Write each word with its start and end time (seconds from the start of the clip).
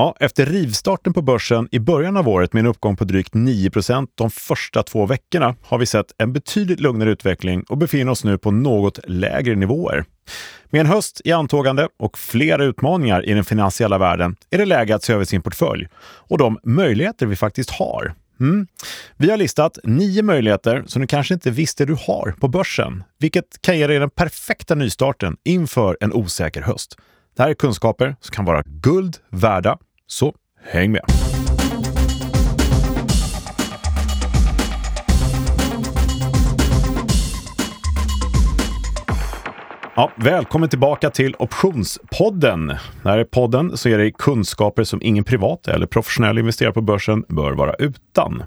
Ja, 0.00 0.16
efter 0.20 0.46
rivstarten 0.46 1.12
på 1.12 1.22
börsen 1.22 1.68
i 1.70 1.78
början 1.78 2.16
av 2.16 2.28
året 2.28 2.52
med 2.52 2.60
en 2.60 2.66
uppgång 2.66 2.96
på 2.96 3.04
drygt 3.04 3.34
9% 3.34 4.08
de 4.14 4.30
första 4.30 4.82
två 4.82 5.06
veckorna 5.06 5.56
har 5.62 5.78
vi 5.78 5.86
sett 5.86 6.06
en 6.18 6.32
betydligt 6.32 6.80
lugnare 6.80 7.10
utveckling 7.10 7.62
och 7.68 7.78
befinner 7.78 8.12
oss 8.12 8.24
nu 8.24 8.38
på 8.38 8.50
något 8.50 8.98
lägre 9.04 9.54
nivåer. 9.54 10.04
Med 10.70 10.80
en 10.80 10.86
höst 10.86 11.20
i 11.24 11.32
antågande 11.32 11.88
och 11.98 12.18
flera 12.18 12.64
utmaningar 12.64 13.28
i 13.28 13.34
den 13.34 13.44
finansiella 13.44 13.98
världen 13.98 14.36
är 14.50 14.58
det 14.58 14.64
läge 14.64 14.94
att 14.94 15.02
se 15.02 15.12
över 15.12 15.24
sin 15.24 15.42
portfölj 15.42 15.88
och 16.02 16.38
de 16.38 16.58
möjligheter 16.64 17.26
vi 17.26 17.36
faktiskt 17.36 17.70
har. 17.70 18.14
Mm. 18.40 18.66
Vi 19.16 19.30
har 19.30 19.36
listat 19.36 19.78
nio 19.84 20.22
möjligheter 20.22 20.84
som 20.86 21.00
du 21.00 21.06
kanske 21.06 21.34
inte 21.34 21.50
visste 21.50 21.84
du 21.84 21.96
har 22.06 22.34
på 22.40 22.48
börsen, 22.48 23.04
vilket 23.18 23.62
kan 23.62 23.78
ge 23.78 23.86
dig 23.86 23.98
den 23.98 24.10
perfekta 24.10 24.74
nystarten 24.74 25.36
inför 25.44 25.96
en 26.00 26.12
osäker 26.12 26.62
höst. 26.62 26.96
Det 27.36 27.42
här 27.42 27.50
är 27.50 27.54
kunskaper 27.54 28.16
som 28.20 28.34
kan 28.34 28.44
vara 28.44 28.62
guld 28.66 29.16
värda, 29.30 29.78
så 30.10 30.34
häng 30.62 30.92
med! 30.92 31.02
Ja, 39.96 40.12
välkommen 40.16 40.68
tillbaka 40.68 41.10
till 41.10 41.34
Optionspodden. 41.38 42.66
Det 43.02 43.08
här 43.08 43.18
är 43.18 43.24
podden 43.24 43.76
som 43.76 43.90
ger 43.90 43.98
dig 43.98 44.12
kunskaper 44.18 44.84
som 44.84 45.02
ingen 45.02 45.24
privat 45.24 45.68
eller 45.68 45.86
professionell 45.86 46.38
investerare 46.38 46.72
på 46.72 46.80
börsen 46.80 47.24
bör 47.28 47.52
vara 47.52 47.74
utan. 47.74 48.42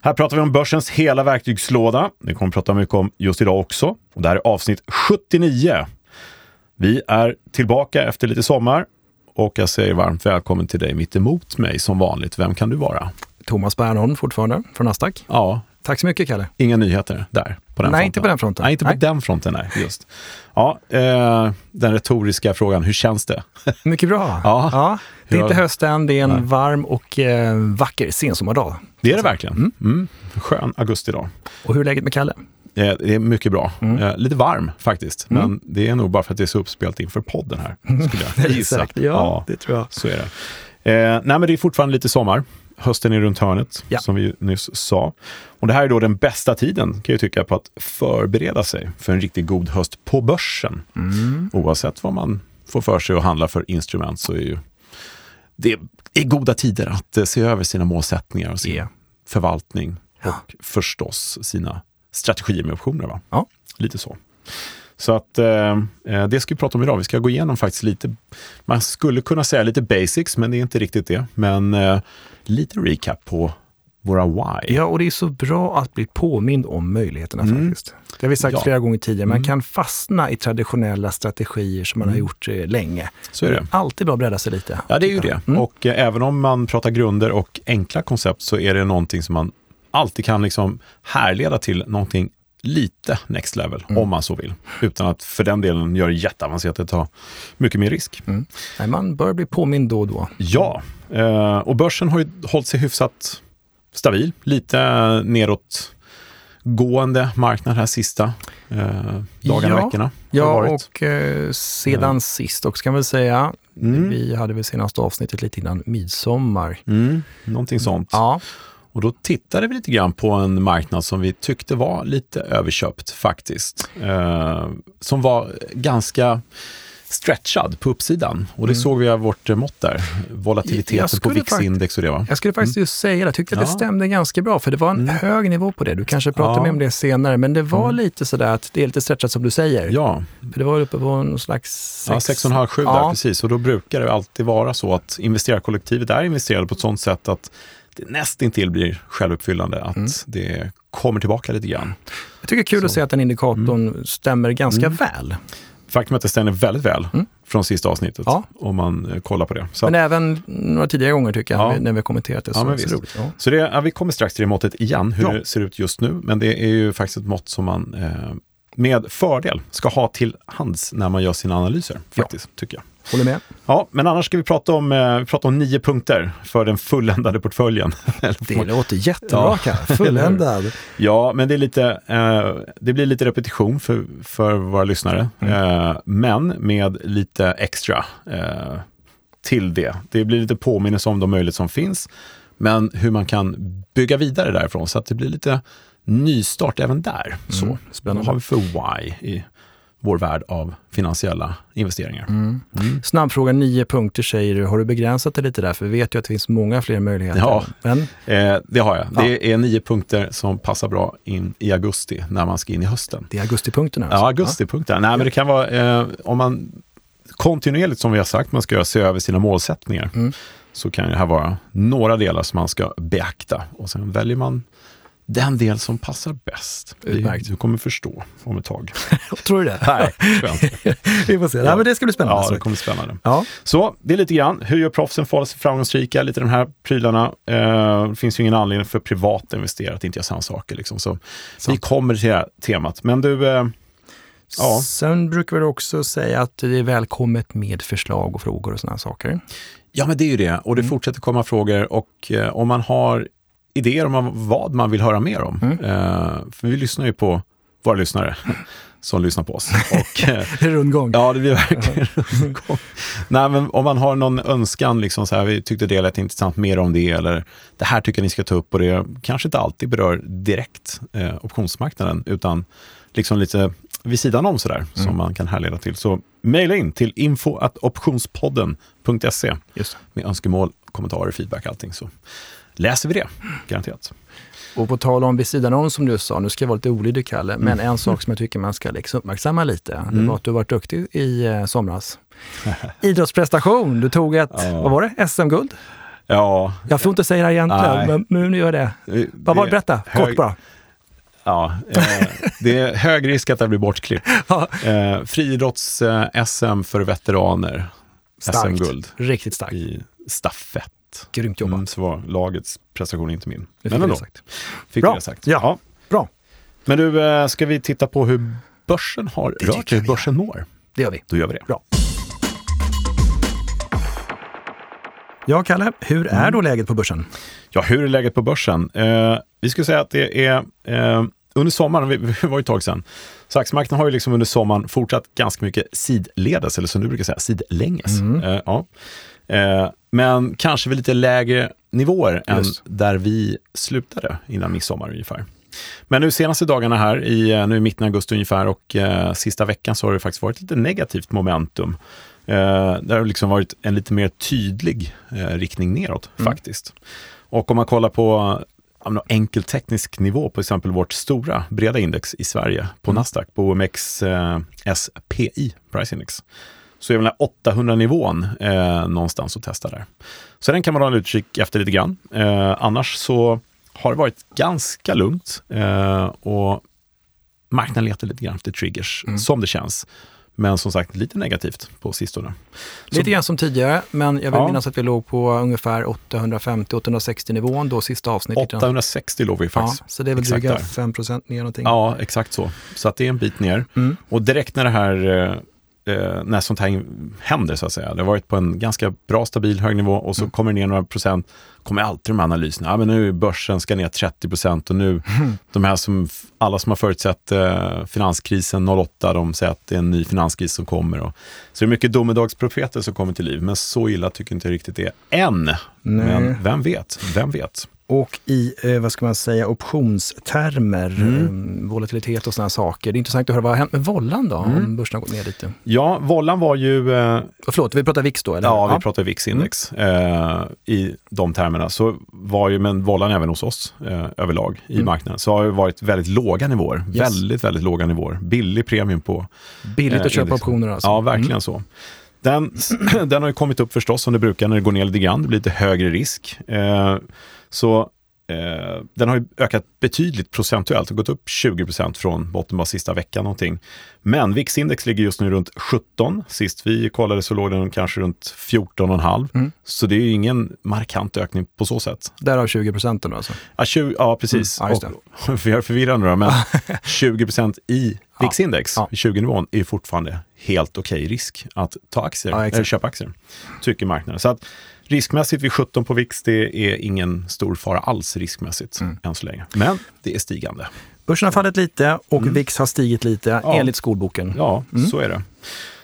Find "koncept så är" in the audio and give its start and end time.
88.02-88.74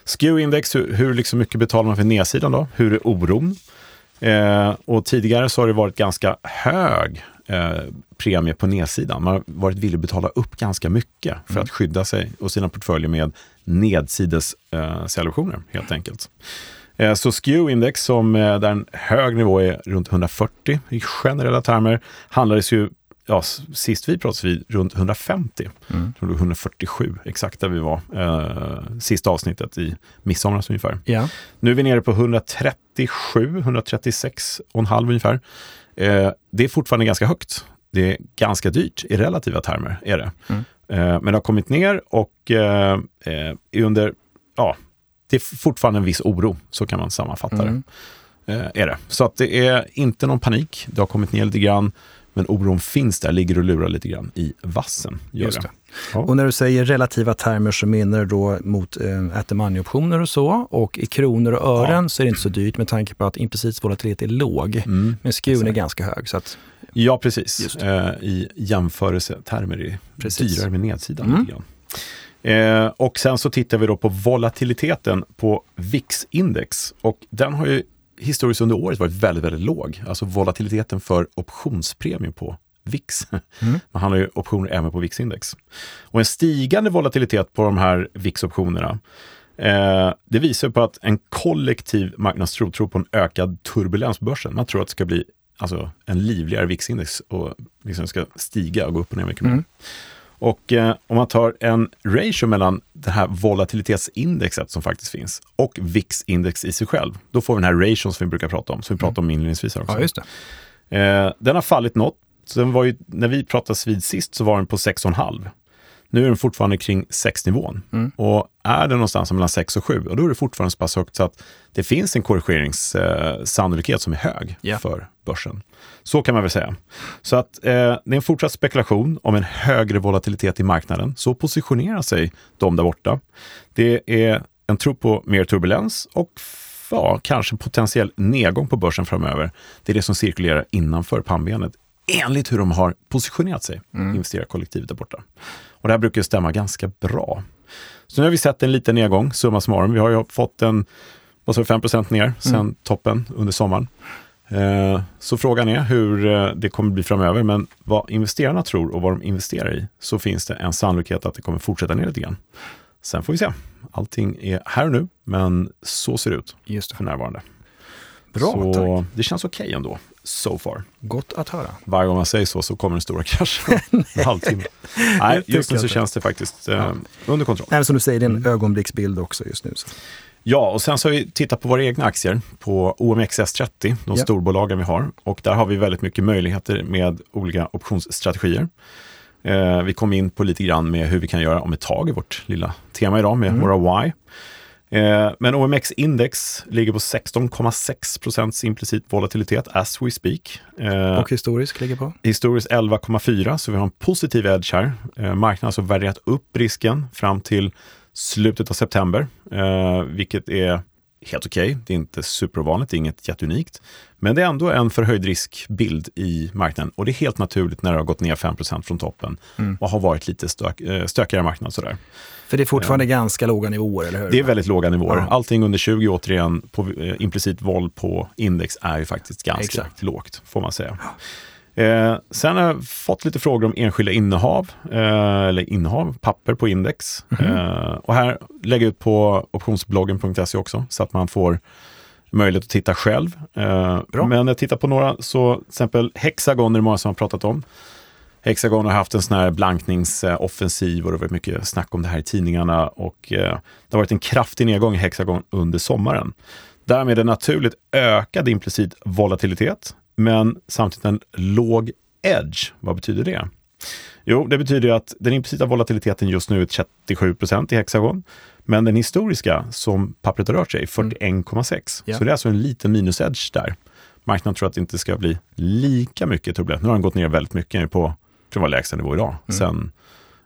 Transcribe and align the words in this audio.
SKEW-index, 0.05 0.75
hur, 0.75 0.95
hur 0.95 1.15
liksom 1.15 1.39
mycket 1.39 1.61
betalar 1.61 1.87
man 1.87 1.97
för 1.97 2.05
nedsidan 2.05 2.53
då? 2.53 2.69
Hur 2.75 2.93
är 2.93 3.07
oron? 3.07 3.57
Eh, 4.21 4.75
och 4.85 5.05
tidigare 5.05 5.49
så 5.49 5.63
har 5.63 5.67
det 5.67 5.73
varit 5.73 5.97
ganska 5.97 6.37
hög 6.43 7.25
eh, 7.47 7.71
premie 8.17 8.55
på 8.55 8.67
nedsidan. 8.67 9.23
Man 9.23 9.35
har 9.35 9.43
varit 9.47 9.79
villig 9.79 9.97
att 9.97 10.03
betala 10.03 10.29
upp 10.29 10.57
ganska 10.57 10.91
mycket 10.91 11.37
för 11.47 11.53
mm. 11.53 11.63
att 11.63 11.71
skydda 11.71 12.05
sig 12.05 12.33
och 12.41 12.53
sina 12.53 12.69
portföljer 12.69 13.09
med 13.09 13.33
nedsides 13.65 14.55
eh, 14.71 15.07
helt 15.73 15.93
enkelt. 15.93 16.31
Eh, 16.97 17.15
så 17.15 17.31
SKEW-index, 17.31 17.97
som 17.97 18.37
eh, 18.37 18.59
där 18.59 18.71
en 18.71 18.87
hög 18.93 19.37
nivå 19.37 19.61
är 19.61 19.83
runt 19.85 20.09
140 20.09 20.81
i 20.89 21.01
generella 21.01 21.63
termer, 21.63 22.01
handlades 22.29 22.73
ju 22.73 22.89
ja, 23.27 23.43
sist 23.75 24.09
vi 24.09 24.19
pratade 24.19 24.53
vid 24.53 24.65
runt 24.69 24.95
150. 24.95 25.69
Mm. 25.91 26.15
147, 26.21 27.15
exakt 27.25 27.61
där 27.61 27.69
vi 27.69 27.79
var 27.79 28.01
eh, 28.15 28.99
sista 29.01 29.31
avsnittet 29.31 29.79
i 29.79 29.97
midsomras 30.23 30.71
ungefär. 30.71 30.99
Ja. 31.05 31.29
Nu 31.61 31.71
är 31.71 31.75
vi 31.75 31.83
nere 31.83 32.01
på 32.01 32.11
137, 32.11 33.59
136 33.59 34.61
och 34.73 34.81
en 34.81 34.87
halv 34.87 35.09
ungefär. 35.09 35.41
Eh, 35.97 36.31
det 36.51 36.65
är 36.65 36.69
fortfarande 36.69 37.07
ganska 37.07 37.27
högt. 37.27 37.65
Det 37.93 38.13
är 38.13 38.17
ganska 38.37 38.71
dyrt 38.71 39.05
i 39.05 39.17
relativa 39.17 39.61
termer, 39.61 40.01
är 40.03 40.19
det. 40.19 40.33
Mm. 40.49 40.65
Eh, 40.89 41.21
men 41.23 41.25
det 41.25 41.33
har 41.33 41.41
kommit 41.41 41.69
ner 41.69 42.03
och 42.07 42.51
eh, 42.51 42.99
är 43.71 43.83
under, 43.83 44.13
ja, 44.57 44.77
det 45.27 45.37
är 45.37 45.57
fortfarande 45.57 45.99
en 45.99 46.05
viss 46.05 46.21
oro, 46.21 46.57
så 46.71 46.87
kan 46.87 47.01
man 47.01 47.11
sammanfatta 47.11 47.63
mm. 47.63 47.83
det. 48.45 48.53
Eh, 48.53 48.67
är 48.75 48.87
det. 48.87 48.99
Så 49.09 49.25
att 49.25 49.37
det 49.37 49.67
är 49.67 49.87
inte 49.93 50.27
någon 50.27 50.41
panik. 50.41 50.87
Det 50.91 51.01
har 51.01 51.07
kommit 51.07 51.33
ner 51.33 51.45
lite 51.45 51.59
grann. 51.59 51.93
Men 52.37 52.47
oron 52.49 52.81
finns 52.81 53.21
där, 53.21 53.33
ligger 53.33 53.59
och 53.59 53.65
lurar 53.65 53.89
lite 53.89 54.09
grann 54.09 54.31
i 54.35 54.53
vassen. 54.63 55.19
Gör 55.31 55.47
Just 55.47 55.63
det. 55.63 55.71
Ja. 56.15 56.21
Och 56.21 56.37
när 56.37 56.45
du 56.45 56.53
säger 56.53 56.85
relativa 56.85 57.35
termer 57.35 57.71
så 57.71 57.87
menar 57.87 58.19
du 58.19 58.27
då 58.27 58.59
mot 58.65 58.97
eh, 58.97 59.39
at 59.39 59.53
optioner 59.53 60.21
och 60.21 60.29
så. 60.29 60.49
Och 60.71 60.99
i 60.99 61.07
kronor 61.07 61.53
och 61.53 61.69
ören 61.69 62.03
ja. 62.05 62.09
så 62.09 62.23
är 62.23 62.25
det 62.25 62.29
inte 62.29 62.41
så 62.41 62.49
dyrt 62.49 62.79
med 62.79 62.89
tanke 62.89 63.15
på 63.15 63.25
att 63.25 63.37
implicit 63.37 63.85
volatilitet 63.85 64.23
är 64.23 64.33
låg. 64.33 64.77
Mm, 64.77 65.17
men 65.23 65.33
skun 65.33 65.67
är 65.67 65.73
ganska 65.73 66.05
hög. 66.05 66.29
Så 66.29 66.37
att, 66.37 66.59
ja, 66.93 67.19
precis. 67.19 67.77
Eh, 67.77 68.11
I 68.23 68.49
jämförelsetermer 68.55 69.81
är 69.81 69.99
det 70.17 70.39
dyrare 70.39 70.71
med 70.71 70.81
nedsidan. 70.81 71.27
Mm. 71.27 71.63
Eh, 72.47 72.87
och 72.87 73.19
sen 73.19 73.39
så 73.39 73.51
tittar 73.51 73.79
vi 73.79 73.87
då 73.87 73.97
på 73.97 74.09
volatiliteten 74.09 75.25
på 75.37 75.63
VIX-index. 75.77 76.95
Och 77.03 77.19
den 77.31 77.55
har 77.55 77.67
ju 77.67 77.83
historiskt 78.19 78.61
under 78.61 78.77
året 78.77 78.99
varit 78.99 79.13
väldigt, 79.13 79.45
väldigt 79.45 79.61
låg. 79.61 80.03
Alltså 80.09 80.25
volatiliteten 80.25 81.01
för 81.01 81.27
optionspremium 81.35 82.33
på 82.33 82.57
VIX. 82.85 83.27
Mm. 83.63 83.81
Man 83.93 84.03
handlar 84.03 84.19
ju 84.19 84.29
optioner 84.35 84.71
även 84.71 84.91
på 84.91 85.01
VIX-index. 85.01 85.57
Och 86.03 86.21
en 86.21 86.25
stigande 86.25 86.91
volatilitet 86.91 87.53
på 87.53 87.63
de 87.63 87.79
här 87.79 88.09
VIX-optionerna 88.15 88.99
eh, 89.57 90.13
det 90.25 90.39
visar 90.39 90.69
på 90.69 90.83
att 90.83 90.99
en 91.03 91.19
kollektiv 91.29 92.15
marknadstro 92.19 92.71
tror 92.71 92.89
på 92.89 92.99
en 92.99 93.07
ökad 93.13 93.63
turbulens 93.63 94.19
på 94.19 94.25
börsen. 94.25 94.55
Man 94.55 94.67
tror 94.67 94.83
att 94.83 94.89
det 94.89 94.93
ska 94.93 95.05
bli 95.05 95.25
alltså, 95.57 95.91
en 96.05 96.27
livligare 96.27 96.67
VIX-index 96.67 97.23
och 97.29 97.55
liksom 97.85 98.07
ska 98.07 98.27
stiga 98.37 98.87
och 98.87 98.95
gå 98.95 99.01
upp 99.01 99.11
och 99.11 99.17
ner 99.17 99.25
mycket 99.25 99.43
mer. 99.43 99.51
Mm. 99.51 99.65
Och 100.39 100.73
eh, 100.73 100.95
om 101.07 101.17
man 101.17 101.27
tar 101.27 101.55
en 101.61 101.89
ratio 102.05 102.47
mellan 102.47 102.81
det 102.93 103.11
här 103.11 103.27
volatilitetsindexet 103.27 104.71
som 104.71 104.83
faktiskt 104.83 105.11
finns 105.11 105.43
och 105.57 105.79
VIX-index 105.79 106.65
i 106.65 106.73
sig 106.73 106.87
själv, 106.87 107.19
då 107.31 107.41
får 107.41 107.55
vi 107.55 107.63
den 107.63 107.65
här 107.65 107.91
ration 107.91 108.13
som 108.13 108.27
vi 108.27 108.31
brukar 108.31 108.49
prata 108.49 108.73
om, 108.73 108.83
som 108.83 108.97
vi 108.97 109.01
pratade 109.01 109.21
om 109.21 109.31
inledningsvis. 109.31 109.77
Också. 109.77 109.93
Ja, 109.93 110.01
just 110.01 110.19
det. 110.89 110.99
Eh, 110.99 111.33
den 111.39 111.55
har 111.55 111.63
fallit 111.63 111.95
något. 111.95 112.15
Den 112.55 112.73
var 112.73 112.85
ju, 112.85 112.97
när 113.07 113.29
vi 113.29 113.45
pratade 113.45 113.79
vid 113.87 114.05
sist 114.05 114.35
så 114.35 114.45
var 114.45 114.57
den 114.57 114.67
på 114.67 114.77
6,5. 114.77 115.49
Nu 116.11 116.23
är 116.23 116.27
den 116.27 116.37
fortfarande 116.37 116.77
kring 116.77 117.05
6-nivån. 117.05 117.83
Mm. 117.93 118.13
Och 118.17 118.49
är 118.65 118.89
den 118.89 118.99
någonstans 118.99 119.33
mellan 119.33 119.49
6 119.49 119.77
och 119.77 119.85
7, 119.85 120.07
och 120.07 120.17
då 120.17 120.25
är 120.25 120.29
det 120.29 120.35
fortfarande 120.35 120.71
så 120.71 120.79
pass 120.79 120.97
högt 120.97 121.17
så 121.17 121.25
att 121.25 121.43
det 121.73 121.83
finns 121.83 122.17
en 122.17 122.23
korrigeringssannolikhet 122.23 124.01
som 124.01 124.13
är 124.13 124.17
hög 124.17 124.59
yeah. 124.63 124.81
för 124.81 125.09
börsen. 125.25 125.63
Så 126.03 126.23
kan 126.23 126.35
man 126.35 126.43
väl 126.43 126.51
säga. 126.51 126.77
Så 127.23 127.37
att 127.37 127.65
eh, 127.65 127.73
det 127.73 128.11
är 128.11 128.15
en 128.15 128.23
fortsatt 128.23 128.53
spekulation 128.53 129.19
om 129.23 129.35
en 129.35 129.43
högre 129.43 129.99
volatilitet 129.99 130.61
i 130.61 130.63
marknaden. 130.63 131.15
Så 131.17 131.35
positionerar 131.35 132.03
sig 132.03 132.33
de 132.59 132.77
där 132.77 132.85
borta. 132.85 133.21
Det 133.75 134.01
är 134.07 134.43
en 134.67 134.77
tro 134.77 134.95
på 134.95 135.23
mer 135.27 135.45
turbulens 135.45 136.09
och 136.13 136.31
ja, 136.91 137.21
kanske 137.23 137.57
potentiell 137.57 138.13
nedgång 138.17 138.69
på 138.69 138.77
börsen 138.77 139.07
framöver. 139.07 139.51
Det 139.83 139.93
är 139.93 139.95
det 139.95 140.03
som 140.03 140.15
cirkulerar 140.15 140.65
innanför 140.71 141.21
pannbenet 141.21 141.73
enligt 142.07 142.53
hur 142.53 142.59
de 142.59 142.71
har 142.71 142.95
positionerat 143.09 143.63
sig, 143.63 143.81
mm. 143.95 144.11
investerarkollektivet 144.11 144.89
där 144.89 144.95
borta. 144.95 145.23
Och 145.81 145.89
det 145.89 145.93
här 145.93 145.99
brukar 145.99 146.23
stämma 146.23 146.53
ganska 146.53 146.89
bra. 146.89 147.43
Så 148.07 148.21
nu 148.21 148.27
har 148.27 148.31
vi 148.31 148.39
sett 148.39 148.63
en 148.63 148.73
liten 148.73 148.95
nedgång, 148.95 149.33
summa 149.33 149.61
summarum. 149.61 149.93
Vi 149.93 149.99
har 149.99 150.11
ju 150.11 150.25
fått 150.29 150.63
en 150.63 150.87
vad 151.45 151.57
sa 151.57 151.63
5% 151.63 152.13
ner 152.13 152.33
sen 152.39 152.55
mm. 152.55 152.75
toppen 152.83 153.27
under 153.37 153.53
sommaren. 153.53 153.89
Eh, 154.49 155.01
så 155.19 155.37
frågan 155.37 155.69
är 155.69 155.81
hur 155.81 156.27
eh, 156.27 156.51
det 156.51 156.69
kommer 156.69 156.91
bli 156.91 157.03
framöver, 157.03 157.43
men 157.43 157.67
vad 157.79 158.11
investerarna 158.11 158.63
tror 158.63 158.95
och 158.95 159.03
vad 159.03 159.13
de 159.13 159.23
investerar 159.23 159.75
i, 159.75 159.87
så 159.99 160.19
finns 160.19 160.47
det 160.47 160.55
en 160.55 160.73
sannolikhet 160.73 161.27
att 161.27 161.35
det 161.35 161.43
kommer 161.43 161.59
fortsätta 161.59 161.95
ner 161.95 162.07
lite 162.07 162.21
grann. 162.21 162.37
Sen 163.03 163.23
får 163.23 163.33
vi 163.33 163.39
se. 163.39 163.53
Allting 163.91 164.39
är 164.41 164.63
här 164.67 164.87
och 164.87 164.93
nu, 164.93 165.09
men 165.25 165.73
så 165.83 166.19
ser 166.19 166.31
det 166.31 166.37
ut 166.37 166.57
Just 166.65 166.91
det. 166.91 166.97
för 166.97 167.05
närvarande. 167.05 167.41
Bra, 168.33 168.53
så 168.53 168.75
tack. 168.75 169.07
det 169.15 169.23
känns 169.23 169.45
okej 169.45 169.65
okay 169.65 169.77
ändå, 169.77 169.99
so 170.27 170.59
far. 170.59 170.83
Gott 171.01 171.33
att 171.33 171.49
höra. 171.49 171.71
Varje 171.85 172.07
gång 172.07 172.17
man 172.17 172.27
säger 172.27 172.47
så, 172.47 172.63
så 172.63 172.77
kommer 172.77 172.95
den 172.95 173.01
stora 173.01 173.23
kraschen. 173.23 173.79
en 174.15 174.25
halvtimme. 174.25 174.65
Nej, 175.21 175.43
just 175.47 175.71
nu 175.71 175.79
så 175.79 175.89
känns 175.89 176.13
det 176.13 176.21
faktiskt 176.21 176.69
eh, 176.69 176.93
under 177.27 177.47
kontroll. 177.47 177.69
Nej, 177.71 177.85
som 177.85 177.95
du 177.95 178.01
säger, 178.01 178.21
det 178.21 178.27
är 178.27 178.31
en 178.31 178.37
mm. 178.37 178.53
ögonblicksbild 178.53 179.19
också 179.19 179.45
just 179.47 179.65
nu. 179.65 179.73
Så. 179.75 179.89
Ja, 180.43 180.71
och 180.71 180.83
sen 180.83 180.99
så 180.99 181.09
har 181.09 181.13
vi 181.13 181.31
tittat 181.31 181.61
på 181.61 181.69
våra 181.69 181.85
egna 181.85 182.05
aktier 182.05 182.41
på 182.59 182.97
OMXS30, 182.99 183.69
de 183.81 183.97
ja. 184.05 184.17
storbolagen 184.17 184.79
vi 184.79 184.85
har. 184.85 185.11
Och 185.23 185.41
där 185.43 185.55
har 185.55 185.67
vi 185.67 185.77
väldigt 185.77 186.03
mycket 186.03 186.25
möjligheter 186.25 186.83
med 186.83 187.21
olika 187.33 187.69
optionsstrategier. 187.73 188.69
Eh, 189.43 189.83
vi 189.83 189.95
kom 189.95 190.13
in 190.13 190.31
på 190.31 190.45
lite 190.45 190.65
grann 190.65 190.91
med 190.91 191.09
hur 191.09 191.19
vi 191.19 191.29
kan 191.29 191.41
göra 191.41 191.61
om 191.61 191.73
ett 191.73 191.81
tag 191.81 192.09
i 192.09 192.13
vårt 192.13 192.43
lilla 192.47 192.75
tema 192.93 193.19
idag 193.19 193.39
med 193.39 193.49
mm. 193.49 193.61
våra 193.61 194.07
Y. 194.07 194.13
Eh, 194.91 195.33
men 195.41 195.55
OMX 195.55 195.93
index 195.93 196.65
ligger 196.67 196.93
på 196.93 196.99
16,6 196.99 198.21
procents 198.21 198.65
implicit 198.65 199.05
volatilitet 199.09 199.69
as 199.69 200.03
we 200.03 200.11
speak. 200.11 200.61
Eh, 200.79 201.19
och 201.19 201.31
historisk 201.31 201.81
ligger 201.81 201.97
på? 201.97 202.13
Historiskt 202.23 202.71
11,4 202.71 203.57
så 203.57 203.71
vi 203.73 203.77
har 203.77 203.85
en 203.85 203.91
positiv 203.91 204.47
edge 204.47 204.75
här. 204.75 204.93
Eh, 205.17 205.35
marknaden 205.35 205.59
har 205.61 205.69
alltså 205.69 205.83
värderat 205.83 206.19
upp 206.25 206.57
risken 206.57 207.07
fram 207.13 207.41
till 207.41 207.73
slutet 208.13 208.71
av 208.71 208.75
september, 208.75 209.27
vilket 210.07 210.49
är 210.49 210.81
helt 211.33 211.47
okej. 211.47 211.71
Okay. 211.71 211.79
Det 211.87 211.93
är 211.93 211.97
inte 211.97 212.23
supervanligt, 212.23 212.91
det 212.91 212.97
är 212.97 212.99
inget 212.99 213.29
jätteunikt. 213.29 213.83
Men 214.19 214.35
det 214.35 214.43
är 214.43 214.47
ändå 214.47 214.71
en 214.71 214.91
förhöjd 214.91 215.25
riskbild 215.25 216.09
i 216.15 216.51
marknaden 216.55 216.93
och 216.95 217.05
det 217.05 217.11
är 217.11 217.15
helt 217.15 217.39
naturligt 217.39 217.83
när 217.83 217.93
det 217.93 217.99
har 217.99 218.05
gått 218.05 218.21
ner 218.21 218.35
5% 218.35 218.83
från 218.83 218.99
toppen 218.99 219.37
mm. 219.57 219.77
och 219.81 219.91
har 219.91 220.01
varit 220.01 220.29
lite 220.29 220.49
stök, 220.49 220.81
eh, 220.81 221.07
stökigare 221.07 221.43
marknad. 221.43 221.75
Sådär. 221.75 221.97
För 222.49 222.57
det 222.57 222.63
är 222.63 222.67
fortfarande 222.67 223.05
ja. 223.05 223.09
ganska 223.09 223.47
låga 223.47 223.71
nivåer, 223.71 224.09
eller 224.09 224.19
hur? 224.21 224.31
Det 224.31 224.39
är 224.39 224.43
väldigt 224.43 224.67
låga 224.67 224.91
nivåer. 224.91 225.17
Ja. 225.17 225.27
Allting 225.31 225.63
under 225.63 225.79
20 225.79 226.09
återigen, 226.09 226.63
på 226.73 226.91
eh, 226.91 227.15
implicit 227.19 227.63
våld 227.63 227.95
på 227.95 228.29
index 228.37 228.79
är 228.83 228.99
ju 228.99 229.05
faktiskt 229.05 229.43
ganska 229.43 229.65
Exakt. 229.65 230.03
lågt, 230.03 230.43
får 230.45 230.61
man 230.61 230.73
säga. 230.73 230.99
Ja. 231.03 231.15
Eh, 231.77 232.17
sen 232.31 232.57
har 232.57 232.63
jag 232.63 232.85
fått 232.85 233.25
lite 233.25 233.39
frågor 233.39 233.67
om 233.67 233.75
enskilda 233.77 234.13
innehav, 234.13 234.71
eh, 234.93 235.43
eller 235.43 235.71
innehav, 235.71 236.17
papper 236.21 236.55
på 236.55 236.69
index. 236.69 237.25
Mm 237.29 237.53
-hmm. 237.53 237.93
eh, 237.93 237.95
och 237.95 238.15
här 238.15 238.39
lägger 238.63 238.87
jag 238.87 238.91
ut 238.91 238.99
på 238.99 239.47
optionsbloggen.se 239.51 240.59
också, 240.59 240.85
så 240.89 241.03
att 241.03 241.13
man 241.13 241.29
får 241.29 241.61
möjlighet 242.31 242.65
att 242.65 242.71
titta 242.71 242.95
själv. 242.95 243.39
Eh, 243.55 244.01
men 244.27 244.47
jag 244.47 244.59
tittar 244.59 244.77
på 244.77 244.87
några, 244.87 245.17
så 245.19 245.55
till 245.55 245.69
exempel 245.69 246.13
Hexagon 246.15 246.75
är 246.75 246.79
det 246.79 246.83
många 246.83 246.99
som 246.99 247.09
har 247.09 247.15
pratat 247.15 247.45
om. 247.45 247.63
Hexagon 248.43 248.85
har 248.85 248.93
haft 248.93 249.15
en 249.15 249.23
sån 249.23 249.37
här 249.37 249.51
blankningsoffensiv 249.51 251.05
och 251.05 251.11
det 251.11 251.17
har 251.17 251.21
varit 251.21 251.31
mycket 251.31 251.69
snack 251.69 251.95
om 251.95 252.03
det 252.03 252.09
här 252.09 252.19
i 252.19 252.23
tidningarna 252.23 252.89
och 252.89 253.33
eh, 253.33 253.59
det 253.89 253.97
har 253.97 253.99
varit 253.99 254.13
en 254.13 254.19
kraftig 254.19 254.67
nedgång 254.67 254.95
i 254.95 254.99
Hexagon 254.99 255.43
under 255.51 255.79
sommaren. 255.79 256.33
Därmed 256.85 257.19
en 257.19 257.27
naturligt 257.27 257.75
ökad 257.93 258.49
implicit 258.49 258.95
volatilitet 259.05 259.95
men 260.17 260.61
samtidigt 260.69 261.05
en 261.05 261.21
låg 261.33 261.91
edge. 262.23 262.73
Vad 262.81 262.97
betyder 262.97 263.25
det? 263.25 263.49
Jo, 264.25 264.47
det 264.47 264.59
betyder 264.59 264.89
att 264.89 265.15
den 265.21 265.33
implicita 265.33 265.67
volatiliteten 265.67 266.29
just 266.29 266.51
nu 266.51 266.63
är 266.63 266.67
37 266.67 267.35
procent 267.35 267.73
i 267.73 267.77
Hexagon. 267.77 268.23
Men 268.65 268.85
den 268.85 268.97
historiska, 268.97 269.65
som 269.71 270.15
pappret 270.23 270.49
har 270.49 270.55
rört 270.55 270.73
sig, 270.73 270.83
är 270.83 270.87
41,6. 270.87 271.03
Mm. 271.03 271.33
Yeah. 272.07 272.19
Så 272.19 272.25
det 272.25 272.31
är 272.31 272.33
alltså 272.33 272.49
en 272.49 272.63
liten 272.63 272.93
minus-edge 272.93 273.53
där. 273.53 273.75
Marknaden 274.25 274.55
tror 274.55 274.69
att 274.69 274.75
det 274.75 274.81
inte 274.81 274.99
ska 274.99 275.17
bli 275.17 275.39
lika 275.55 276.27
mycket 276.27 276.57
turbulent. 276.57 276.83
Nu 276.83 276.89
har 276.89 276.95
den 276.95 277.03
gått 277.03 277.15
ner 277.15 277.29
väldigt 277.29 277.55
mycket 277.55 277.91
på, 277.91 278.15
tror 278.53 278.61
var 278.61 278.69
lägsta 278.69 278.97
nivå 278.97 279.15
idag, 279.15 279.37
mm. 279.49 279.59
sen 279.59 279.93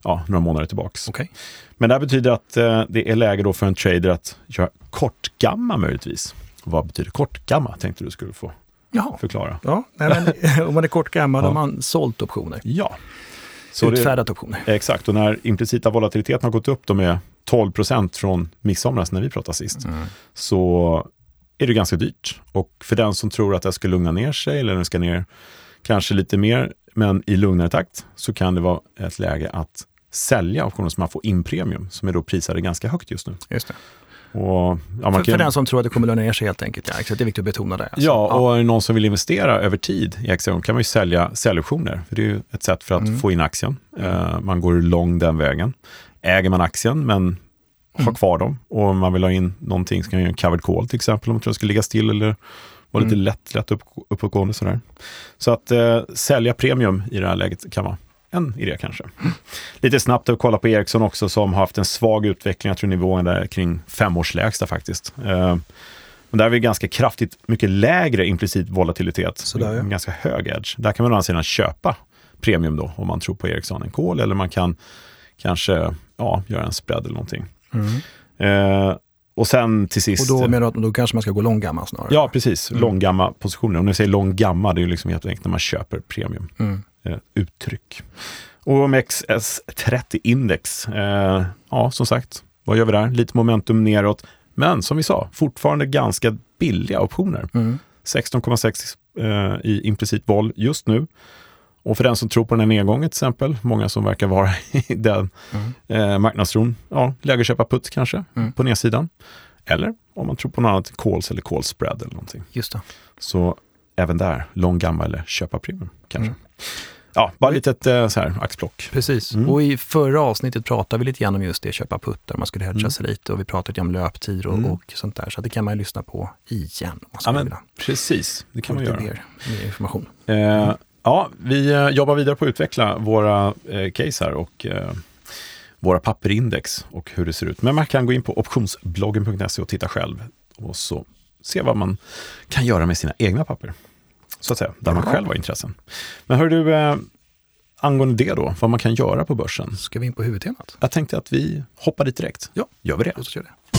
ja, 0.05 0.25
några 0.29 0.41
månader 0.41 0.67
tillbaks. 0.67 1.09
Okay. 1.09 1.29
Men 1.77 1.89
det 1.89 1.95
här 1.95 2.01
betyder 2.01 2.31
att 2.31 2.57
eh, 2.57 2.85
det 2.89 3.11
är 3.11 3.17
läge 3.17 3.43
då 3.43 3.53
för 3.53 3.67
en 3.67 3.75
trader 3.75 4.09
att 4.09 4.37
göra 4.47 4.71
kortgamma 4.91 5.77
möjligtvis. 5.77 6.35
vad 6.65 6.87
betyder 6.87 7.11
kortgamma, 7.11 7.77
tänkte 7.77 8.05
du 8.05 8.11
skulle 8.11 8.33
få 8.33 8.53
Jaha. 8.91 9.19
förklara. 9.19 9.61
Ja, 9.63 9.85
nej, 9.95 10.09
men, 10.09 10.67
om 10.69 10.75
man 10.75 10.85
är 10.85 10.89
kort 10.89 11.11
gammal 11.11 11.43
ja. 11.43 11.49
har 11.49 11.55
man 11.55 11.83
sålt 11.83 12.23
optioner. 12.23 12.61
Ja. 12.65 12.97
Så 13.73 13.91
Utfärdat 13.91 14.27
det, 14.27 14.33
optioner. 14.33 14.63
Exakt, 14.67 15.09
och 15.09 15.15
när 15.15 15.39
implicita 15.43 15.91
volatiliteten 15.91 16.47
har 16.47 16.51
gått 16.51 16.69
upp 16.69 16.87
då 16.87 16.95
med 16.95 17.19
12 17.45 17.73
procent 17.73 18.17
från 18.17 18.49
midsomras 18.61 19.13
när 19.13 19.21
vi 19.21 19.31
pratade 19.31 19.55
sist, 19.55 19.85
mm. 19.85 20.07
så 20.35 21.09
är 21.59 21.67
det 21.67 21.75
ganska 21.75 21.97
dyrt. 21.97 22.41
Och 22.53 22.71
för 22.81 22.97
den 22.97 23.15
som 23.15 23.31
tror 23.31 23.55
att 23.55 23.63
det 23.63 23.73
ska 23.73 23.89
lugna 23.89 24.13
ner 24.13 24.33
sig 24.33 24.61
eller 24.61 24.75
den 24.75 24.85
ska 24.85 24.99
ner 24.99 25.25
kanske 25.83 26.15
lite 26.15 26.37
mer, 26.37 26.73
men 26.95 27.23
i 27.27 27.37
lugnare 27.37 27.69
takt, 27.69 28.07
så 28.17 28.35
kan 28.35 28.55
det 28.55 28.61
vara 28.61 28.81
ett 28.99 29.19
läge 29.19 29.51
att 29.53 29.87
sälja 30.11 30.67
optioner 30.67 30.89
som 30.89 31.01
man 31.01 31.09
får 31.09 31.27
in 31.27 31.45
premium, 31.45 31.89
som 31.91 32.09
är 32.09 32.13
då 32.13 32.23
prisade 32.23 32.61
ganska 32.61 32.89
högt 32.89 33.11
just 33.11 33.27
nu. 33.27 33.35
Just 33.49 33.69
det. 33.69 33.75
Och, 34.33 34.43
ja, 34.43 34.79
för, 35.03 35.11
kan... 35.13 35.25
för, 35.25 35.39
den 35.39 35.53
som 35.53 35.67
tror 35.67 35.81
att 35.81 35.85
det 35.85 35.91
kommer 35.91 36.07
lugna 36.07 36.23
ner 36.23 36.33
sig 36.33 36.47
helt 36.47 36.63
enkelt. 36.63 36.89
Ja, 36.89 37.01
exakt, 37.01 37.19
det 37.19 37.23
är 37.23 37.27
viktigt 37.27 37.43
att 37.43 37.45
betona 37.45 37.77
det. 37.77 37.85
Alltså. 37.85 38.07
Ja, 38.07 38.35
och 38.35 38.59
ja. 38.59 38.63
någon 38.63 38.83
som 38.83 38.95
vill 38.95 39.05
investera 39.05 39.61
över 39.61 39.77
tid 39.77 40.17
i 40.25 40.31
aktier 40.31 40.61
kan 40.61 40.75
man 40.75 40.81
ju 40.81 40.85
sälja 40.85 41.35
säljoptioner. 41.35 42.01
För 42.09 42.17
det 42.17 42.23
är 42.23 42.27
ju 42.27 42.41
ett 42.51 42.63
sätt 42.63 42.85
för 42.85 42.95
att 42.95 43.07
mm. 43.07 43.19
få 43.19 43.33
in 43.33 43.41
aktien. 43.41 43.77
Uh, 44.01 44.41
man 44.41 44.61
går 44.61 44.75
lång 44.75 45.19
den 45.19 45.39
vägen. 45.39 45.73
Äger 46.23 46.51
man 46.51 46.61
aktien 46.61 47.07
men 47.07 47.17
mm. 47.17 47.37
har 47.95 48.15
kvar 48.15 48.39
dem 48.39 48.59
och 48.69 48.95
man 48.97 49.13
vill 49.13 49.23
ha 49.23 49.31
in 49.31 49.55
någonting, 49.59 50.05
så 50.05 50.11
kan 50.11 50.19
man 50.19 50.23
göra 50.23 50.31
en 50.31 50.37
covered 50.37 50.63
call 50.63 50.89
till 50.89 50.97
exempel 50.97 51.31
om 51.31 51.35
man 51.35 51.41
tror 51.41 51.51
att 51.51 51.55
det 51.55 51.59
ska 51.59 51.67
ligga 51.67 51.83
still 51.83 52.11
eller 52.11 52.37
vara 52.91 53.05
lite 53.05 53.15
mm. 53.15 53.25
lätt, 53.25 53.55
lätt 53.55 53.71
upp, 53.71 53.83
uppåtgående. 54.11 54.55
Sådär. 54.55 54.81
Så 55.39 55.51
att 55.51 55.73
uh, 55.73 56.01
sälja 56.15 56.55
premium 56.55 57.03
i 57.11 57.19
det 57.19 57.29
här 57.29 57.37
läget 57.37 57.73
kan 57.73 57.85
vara 57.85 57.97
en 58.31 58.55
idé 58.59 58.77
kanske. 58.81 59.05
Lite 59.81 60.01
snabbt 60.01 60.29
att 60.29 60.39
kolla 60.39 60.59
på 60.59 60.69
Ericsson 60.69 61.03
också 61.03 61.29
som 61.29 61.53
har 61.53 61.61
haft 61.61 61.79
en 61.79 61.85
svag 61.85 62.27
utveckling. 62.27 62.69
Jag 62.69 62.79
tror 62.79 62.91
nivån 62.91 63.27
är 63.27 63.47
kring 63.47 63.81
femårslägsta 63.87 64.67
faktiskt. 64.67 65.15
Eh, 65.25 65.57
Och 66.31 66.39
där 66.39 66.45
är 66.45 66.51
vi 66.51 66.61
ganska 66.61 66.89
kraftigt 66.89 67.39
mycket 67.47 67.71
lägre 67.71 68.27
implicit 68.27 68.69
volatilitet. 68.69 69.39
Sådär, 69.39 69.75
ja. 69.75 69.83
Ganska 69.83 70.11
hög 70.11 70.47
edge. 70.47 70.75
Där 70.79 70.93
kan 70.93 71.05
man 71.05 71.13
å 71.13 71.15
andra 71.15 71.23
sidan 71.23 71.43
köpa 71.43 71.97
premium 72.41 72.77
då, 72.77 72.93
om 72.97 73.07
man 73.07 73.21
tror 73.21 73.35
på 73.35 73.49
Ericsson 73.49 73.83
en 73.83 73.91
kol, 73.91 74.21
eller 74.21 74.35
man 74.35 74.49
kan 74.49 74.77
kanske 75.37 75.95
ja, 76.17 76.43
göra 76.47 76.65
en 76.65 76.73
spread 76.73 77.05
eller 77.05 77.15
någonting. 77.15 77.45
Eh, 78.39 78.97
och 79.35 79.47
sen 79.47 79.89
till 79.89 80.03
sist... 80.03 80.31
Och 80.31 80.39
då 80.41 80.49
menar 80.49 80.61
du 80.61 80.67
att 80.67 80.75
då 80.75 80.93
kanske 80.93 81.17
man 81.17 81.23
ska 81.23 81.31
gå 81.31 81.41
långgamma 81.41 81.87
snarare? 81.87 82.15
Ja, 82.15 82.31
precis. 82.33 82.71
Mm. 82.71 82.81
Långgamma 82.81 83.33
positioner. 83.33 83.81
När 83.81 83.89
jag 83.89 83.97
säger 83.97 84.11
långgamma, 84.11 84.73
det 84.73 84.81
är 84.81 84.83
ju 84.83 84.89
liksom 84.89 85.11
helt 85.11 85.27
enkelt 85.27 85.45
när 85.45 85.51
man 85.51 85.59
köper 85.61 86.01
premium. 86.01 86.49
Mm. 86.59 86.83
Eh, 87.03 87.17
uttryck. 87.35 88.03
OMXS30 88.65 90.19
index. 90.25 90.89
Eh, 90.89 91.45
ja, 91.71 91.91
som 91.91 92.07
sagt, 92.07 92.45
vad 92.65 92.77
gör 92.79 92.85
vi 92.85 92.93
där? 92.93 93.11
Lite 93.11 93.37
momentum 93.37 93.85
neråt. 93.85 94.27
Men 94.55 94.83
som 94.83 94.97
vi 94.97 95.03
sa, 95.03 95.29
fortfarande 95.33 95.87
ganska 95.87 96.37
billiga 96.59 97.01
optioner. 97.01 97.49
Mm. 97.55 97.79
16,6 98.05 98.97
eh, 99.19 99.61
i 99.71 99.81
implicit 99.85 100.23
vol 100.27 100.53
just 100.57 100.87
nu. 100.87 101.07
Och 101.83 101.97
för 101.97 102.05
den 102.05 102.17
som 102.17 102.29
tror 102.29 102.45
på 102.45 102.55
den 102.55 102.61
här 102.61 102.67
nedgången 102.67 103.03
till 103.11 103.17
exempel, 103.17 103.57
många 103.63 103.89
som 103.89 104.05
verkar 104.05 104.27
vara 104.27 104.51
i 104.73 104.95
den 104.95 105.31
Mm. 105.53 105.73
eh, 105.89 106.19
marknadstron, 106.19 106.77
ja, 106.89 107.15
läge 107.23 107.41
att 107.41 107.47
köpa 107.47 107.65
putt 107.65 107.91
kanske 107.91 108.25
Mm. 108.37 108.53
på 108.53 108.63
nedsidan. 108.63 109.09
Eller 109.65 109.95
om 110.15 110.27
man 110.27 110.37
tror 110.37 110.51
på 110.51 110.61
något 110.61 110.69
annat, 110.69 110.93
calls 110.97 111.31
eller 111.31 111.43
call 111.43 111.63
spread 111.63 112.03
eller 112.03 112.13
någonting. 112.15 112.43
Just 112.53 112.73
det. 112.73 112.81
Så 113.19 113.57
även 113.97 114.19
där, 114.19 114.45
lång 114.53 114.79
gamma 114.79 115.05
eller 115.05 115.23
köpa 115.27 115.59
premium 115.59 115.89
kanske. 116.09 116.27
Mm. 116.31 116.41
Ja, 117.15 117.33
bara 117.39 117.55
ett 117.57 117.87
eh, 117.87 118.09
så 118.09 118.21
här, 118.21 118.35
axplock. 118.41 118.89
Precis. 118.93 119.35
Mm. 119.35 119.49
Och 119.51 119.63
i 119.63 119.77
förra 119.77 120.21
avsnittet 120.21 120.65
pratade 120.65 120.99
vi 120.99 121.05
lite 121.05 121.19
grann 121.21 121.35
om 121.35 121.43
just 121.43 121.63
det, 121.63 121.73
köpa 121.73 121.99
puttar, 121.99 122.37
man 122.37 122.47
skulle 122.47 122.65
hedga 122.65 122.79
Mm. 122.81 122.91
sig 122.91 123.07
lite 123.07 123.33
och 123.33 123.41
vi 123.41 123.45
pratade 123.45 123.71
lite 123.73 123.81
om 123.81 123.91
löptid 123.93 124.47
och, 124.47 124.55
Mm. 124.59 124.71
och 124.71 124.83
sånt 124.95 125.17
där. 125.17 125.31
Så 125.31 125.41
det 125.41 125.49
kan 125.49 125.65
man 125.65 125.79
lyssna 125.79 126.03
på 126.03 126.31
igen 126.49 127.01
Ja, 127.25 127.33
men, 127.33 127.55
precis, 127.79 128.47
det 128.53 128.63
kan 128.63 128.77
man 128.77 128.85
göra. 128.85 129.01
mer, 129.01 129.25
mer 129.51 129.65
information. 129.67 130.07
Eh, 130.27 130.75
ja, 131.03 131.29
vi 131.45 131.71
eh, 131.73 131.89
jobbar 131.89 132.15
vidare 132.15 132.37
på 132.37 132.45
att 132.45 132.49
utveckla 132.49 132.99
våra 132.99 133.55
eh, 133.69 133.91
case 133.91 134.25
här 134.25 134.33
och 134.33 134.67
eh, 134.67 134.91
våra 135.79 136.01
papperindex 136.01 136.87
och 136.91 137.11
hur 137.15 137.27
det 137.27 137.33
ser 137.33 137.47
ut. 137.47 137.63
Men 137.63 137.75
man 137.75 137.87
kan 137.87 138.07
gå 138.07 138.13
in 138.13 138.23
på 138.23 138.39
optionsbloggen.se 138.39 139.63
och 139.63 139.69
titta 139.69 139.89
själv 139.89 140.25
och 140.57 140.77
så 140.77 141.05
se 141.43 141.63
vad 141.63 141.77
man 141.77 141.97
kan 142.49 142.65
göra 142.67 142.87
med 142.87 142.99
sina 142.99 143.13
egna 143.19 143.45
papper. 143.45 143.73
Så 144.41 144.53
att 144.53 144.59
säga, 144.59 144.73
där 144.79 144.93
man 144.95 145.03
Ja. 145.07 145.13
själv 145.13 145.27
har 145.27 145.35
intressen. 145.35 145.75
Men 146.27 146.39
hör 146.39 146.49
du, 146.49 146.75
eh, 146.75 146.97
angående 147.81 148.25
det 148.25 148.35
då, 148.35 148.55
vad 148.61 148.71
man 148.71 148.79
kan 148.79 148.95
göra 148.95 149.25
på 149.25 149.35
börsen. 149.35 149.77
Ska 149.77 149.99
vi 149.99 150.07
in 150.07 150.13
på 150.13 150.23
huvudtemat? 150.23 150.77
Jag 150.81 150.91
tänkte 150.91 151.19
att 151.19 151.33
vi 151.33 151.63
hoppar 151.77 152.05
dit 152.05 152.17
direkt. 152.17 152.51
Ja. 152.55 152.67
Gör 152.83 152.97
vi 152.97 153.05
det? 153.05 153.13
Låt 153.17 153.27
oss 153.27 153.37
göra 153.37 153.47
det. 153.47 153.79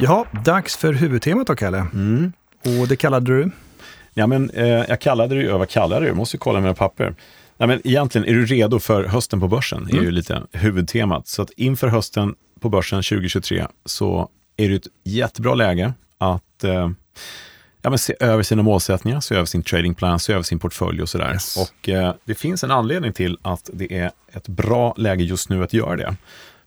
Jaha, 0.00 0.24
dags 0.44 0.76
för 0.76 0.92
huvudtemat 0.92 1.46
då, 1.46 1.54
Kalle. 1.54 1.78
Mm. 1.94 2.32
Och 2.80 2.88
det 2.88 2.96
kallade 2.96 3.26
du? 3.36 3.50
Ja, 4.14 4.26
men, 4.26 4.50
eh, 4.50 4.66
jag 4.66 5.00
kallade 5.00 5.34
det 5.34 5.40
ju, 5.40 5.52
vad 5.52 5.68
kallade 5.68 6.00
det? 6.00 6.06
Jag 6.06 6.16
måste 6.16 6.36
ju 6.36 6.38
kolla 6.38 6.60
mina 6.60 6.74
papper. 6.74 7.14
Nej, 7.56 7.68
men 7.68 7.80
egentligen, 7.86 8.28
är 8.28 8.32
du 8.34 8.46
redo 8.46 8.78
för 8.78 9.04
hösten 9.04 9.40
på 9.40 9.48
börsen? 9.48 9.86
är 9.86 9.92
Mm. 9.92 10.04
ju 10.04 10.10
lite 10.10 10.42
huvudtemat. 10.52 11.26
Så 11.28 11.42
att 11.42 11.50
inför 11.50 11.88
hösten 11.88 12.34
på 12.60 12.68
börsen 12.68 13.02
2023 13.02 13.66
så 13.84 14.28
är 14.56 14.68
det 14.68 14.74
ett 14.74 14.86
jättebra 15.04 15.54
läge 15.54 15.92
att 16.18 16.64
eh, 16.64 16.90
ja, 17.82 17.90
men 17.90 17.98
se 17.98 18.14
över 18.20 18.42
sina 18.42 18.62
målsättningar, 18.62 19.20
se 19.20 19.34
över 19.34 19.44
sin 19.46 19.62
tradingplan, 19.62 20.18
se 20.20 20.32
över 20.32 20.42
sin 20.42 20.58
portfölj 20.58 21.02
och 21.02 21.08
sådär. 21.08 21.32
Yes. 21.32 21.56
Och 21.56 21.88
eh, 21.88 22.14
det 22.24 22.34
finns 22.34 22.64
en 22.64 22.70
anledning 22.70 23.12
till 23.12 23.38
att 23.42 23.70
det 23.72 23.98
är 23.98 24.10
ett 24.32 24.48
bra 24.48 24.94
läge 24.96 25.24
just 25.24 25.48
nu 25.48 25.64
att 25.64 25.72
göra 25.72 25.96
det. 25.96 26.16